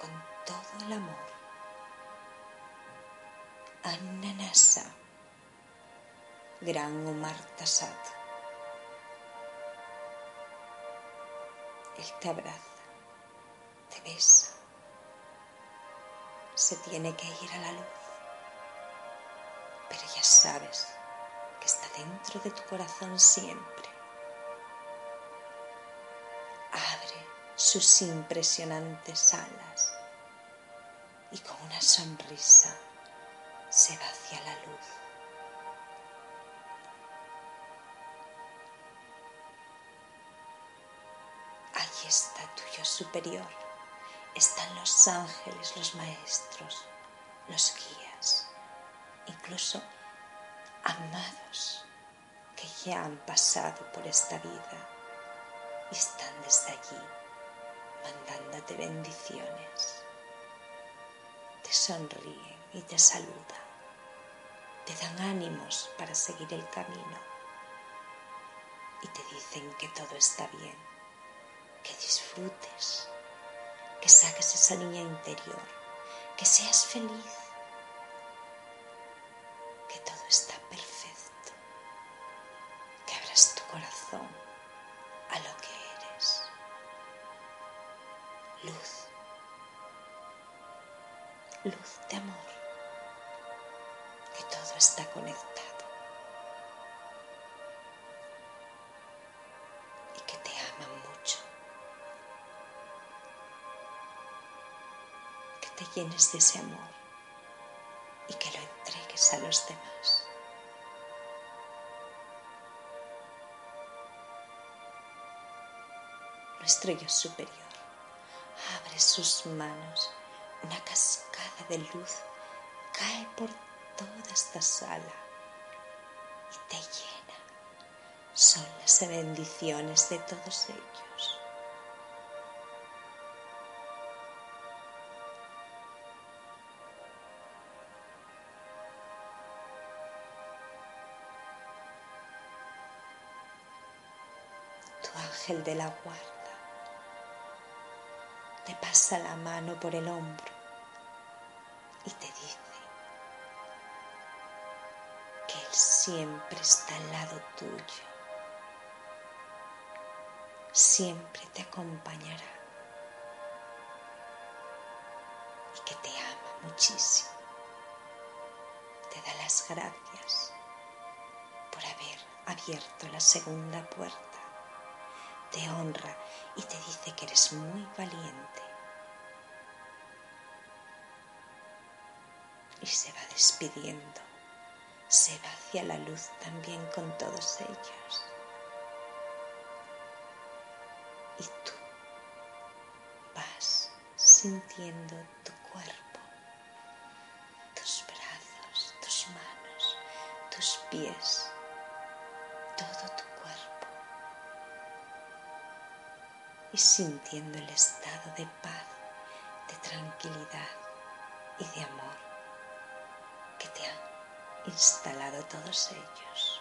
con 0.00 0.10
todo 0.44 0.86
el 0.86 0.92
amor 0.92 1.36
Annanasa, 3.86 4.82
Gran 6.60 7.06
Omar 7.06 7.36
Tassat. 7.56 8.02
Él 11.96 12.12
te 12.20 12.28
abraza, 12.28 12.82
te 13.90 14.00
besa, 14.00 14.54
se 16.56 16.74
tiene 16.78 17.14
que 17.14 17.26
ir 17.26 17.52
a 17.52 17.58
la 17.58 17.72
luz, 17.72 17.86
pero 19.88 20.02
ya 20.16 20.22
sabes 20.24 20.88
que 21.60 21.66
está 21.66 21.86
dentro 21.96 22.40
de 22.40 22.50
tu 22.50 22.62
corazón 22.64 23.20
siempre. 23.20 23.95
Sus 27.66 28.02
impresionantes 28.02 29.34
alas 29.34 29.92
y 31.32 31.38
con 31.40 31.60
una 31.62 31.80
sonrisa 31.80 32.72
se 33.68 33.98
va 33.98 34.04
hacia 34.04 34.40
la 34.42 34.54
luz. 34.66 34.86
Aquí 41.74 42.06
está 42.06 42.42
tuyo 42.54 42.84
superior. 42.84 43.48
Están 44.36 44.72
los 44.76 45.08
ángeles, 45.08 45.76
los 45.76 45.96
maestros, 45.96 46.84
los 47.48 47.74
guías, 47.74 48.46
incluso 49.26 49.82
amados 50.84 51.84
que 52.54 52.68
ya 52.84 53.02
han 53.02 53.16
pasado 53.26 53.90
por 53.92 54.06
esta 54.06 54.38
vida 54.38 54.88
y 55.90 55.96
están 55.96 56.32
desde 56.42 56.70
allí 56.70 57.25
mandándote 58.06 58.74
bendiciones. 58.74 60.02
Te 61.62 61.72
sonríen 61.72 62.56
y 62.72 62.82
te 62.82 62.98
saludan. 62.98 63.66
Te 64.84 64.94
dan 64.94 65.18
ánimos 65.20 65.90
para 65.98 66.14
seguir 66.14 66.52
el 66.52 66.68
camino 66.70 67.18
y 69.02 69.08
te 69.08 69.22
dicen 69.34 69.74
que 69.78 69.88
todo 69.88 70.16
está 70.16 70.46
bien, 70.48 70.76
que 71.82 71.92
disfrutes, 71.94 73.08
que 74.00 74.08
saques 74.08 74.54
esa 74.54 74.76
niña 74.76 75.00
interior, 75.00 75.60
que 76.36 76.44
seas 76.44 76.86
feliz, 76.86 77.32
que 79.88 79.98
todo 80.00 80.24
está 80.28 80.54
perfecto, 80.70 81.52
que 83.06 83.14
abras 83.14 83.54
tu 83.56 83.62
corazón 83.72 84.45
luz 91.66 92.00
de 92.08 92.16
amor, 92.16 92.36
que 94.36 94.42
todo 94.44 94.76
está 94.76 95.04
conectado. 95.10 95.66
y 100.16 100.20
que 100.20 100.36
te 100.38 100.50
aman 100.50 100.90
mucho. 101.08 101.38
Que 105.60 105.68
te 105.76 105.84
llenes 105.94 106.32
de 106.32 106.38
ese 106.38 106.58
amor 106.58 106.90
y 108.28 108.34
que 108.34 108.50
lo 108.50 108.58
entregues 108.58 109.34
a 109.34 109.38
los 109.38 109.66
demás. 109.68 110.26
Nuestro 116.60 116.92
yo 116.92 117.08
superior 117.08 117.52
abre 118.80 118.98
sus 118.98 119.46
manos, 119.46 120.10
una 120.66 120.80
cascada 120.84 121.68
de 121.68 121.78
luz 121.78 122.16
cae 122.98 123.26
por 123.36 123.48
toda 123.96 124.32
esta 124.32 124.60
sala 124.60 125.14
y 126.52 126.70
te 126.70 126.76
llena. 126.76 127.38
Son 128.34 128.66
las 128.80 129.00
bendiciones 129.08 130.08
de 130.08 130.18
todos 130.20 130.68
ellos. 130.70 131.40
Tu 145.02 145.18
ángel 145.18 145.64
de 145.64 145.74
la 145.76 145.88
guarda 146.02 146.22
te 148.64 148.74
pasa 148.74 149.18
la 149.20 149.36
mano 149.36 149.78
por 149.78 149.94
el 149.94 150.08
hombro 150.08 150.55
siempre 156.06 156.60
está 156.60 156.94
al 156.94 157.10
lado 157.10 157.40
tuyo, 157.58 158.04
siempre 160.70 161.42
te 161.52 161.62
acompañará 161.62 162.52
y 165.74 165.80
que 165.84 165.94
te 165.96 166.10
ama 166.10 166.52
muchísimo. 166.62 167.30
Te 169.12 169.20
da 169.20 169.34
las 169.42 169.64
gracias 169.68 170.52
por 171.72 171.84
haber 171.84 172.18
abierto 172.46 173.08
la 173.08 173.18
segunda 173.18 173.82
puerta 173.90 174.38
te 175.50 175.68
honra 175.70 176.16
y 176.54 176.62
te 176.62 176.76
dice 176.76 177.12
que 177.16 177.24
eres 177.24 177.52
muy 177.52 177.84
valiente. 177.98 178.62
Y 182.80 182.86
se 182.86 183.10
va 183.12 183.20
despidiendo, 183.32 184.20
se 185.08 185.38
va 185.38 185.48
hacia 185.50 185.84
la 185.84 185.98
luz 185.98 186.30
también 186.42 186.84
con 186.94 187.16
todos 187.18 187.60
ellos. 187.60 188.24
Y 191.38 191.44
tú 191.44 191.72
vas 193.34 193.90
sintiendo 194.16 195.16
tu 195.44 195.52
cuerpo, 195.70 196.20
tus 197.74 198.04
brazos, 198.06 198.94
tus 199.02 199.26
manos, 199.28 199.96
tus 200.54 200.80
pies, 200.90 201.50
todo 202.76 203.16
tu 203.16 203.24
cuerpo 203.42 203.86
y 206.72 206.78
sintiendo 206.78 207.58
el 207.58 207.68
estado 207.68 208.32
de 208.36 208.46
paz, 208.62 208.86
de 209.68 209.88
tranquilidad 209.88 210.70
y 211.58 211.64
de 211.78 211.84
amor 211.84 212.25
instalado 214.66 215.42
todos 215.44 215.90
ellos. 215.92 216.55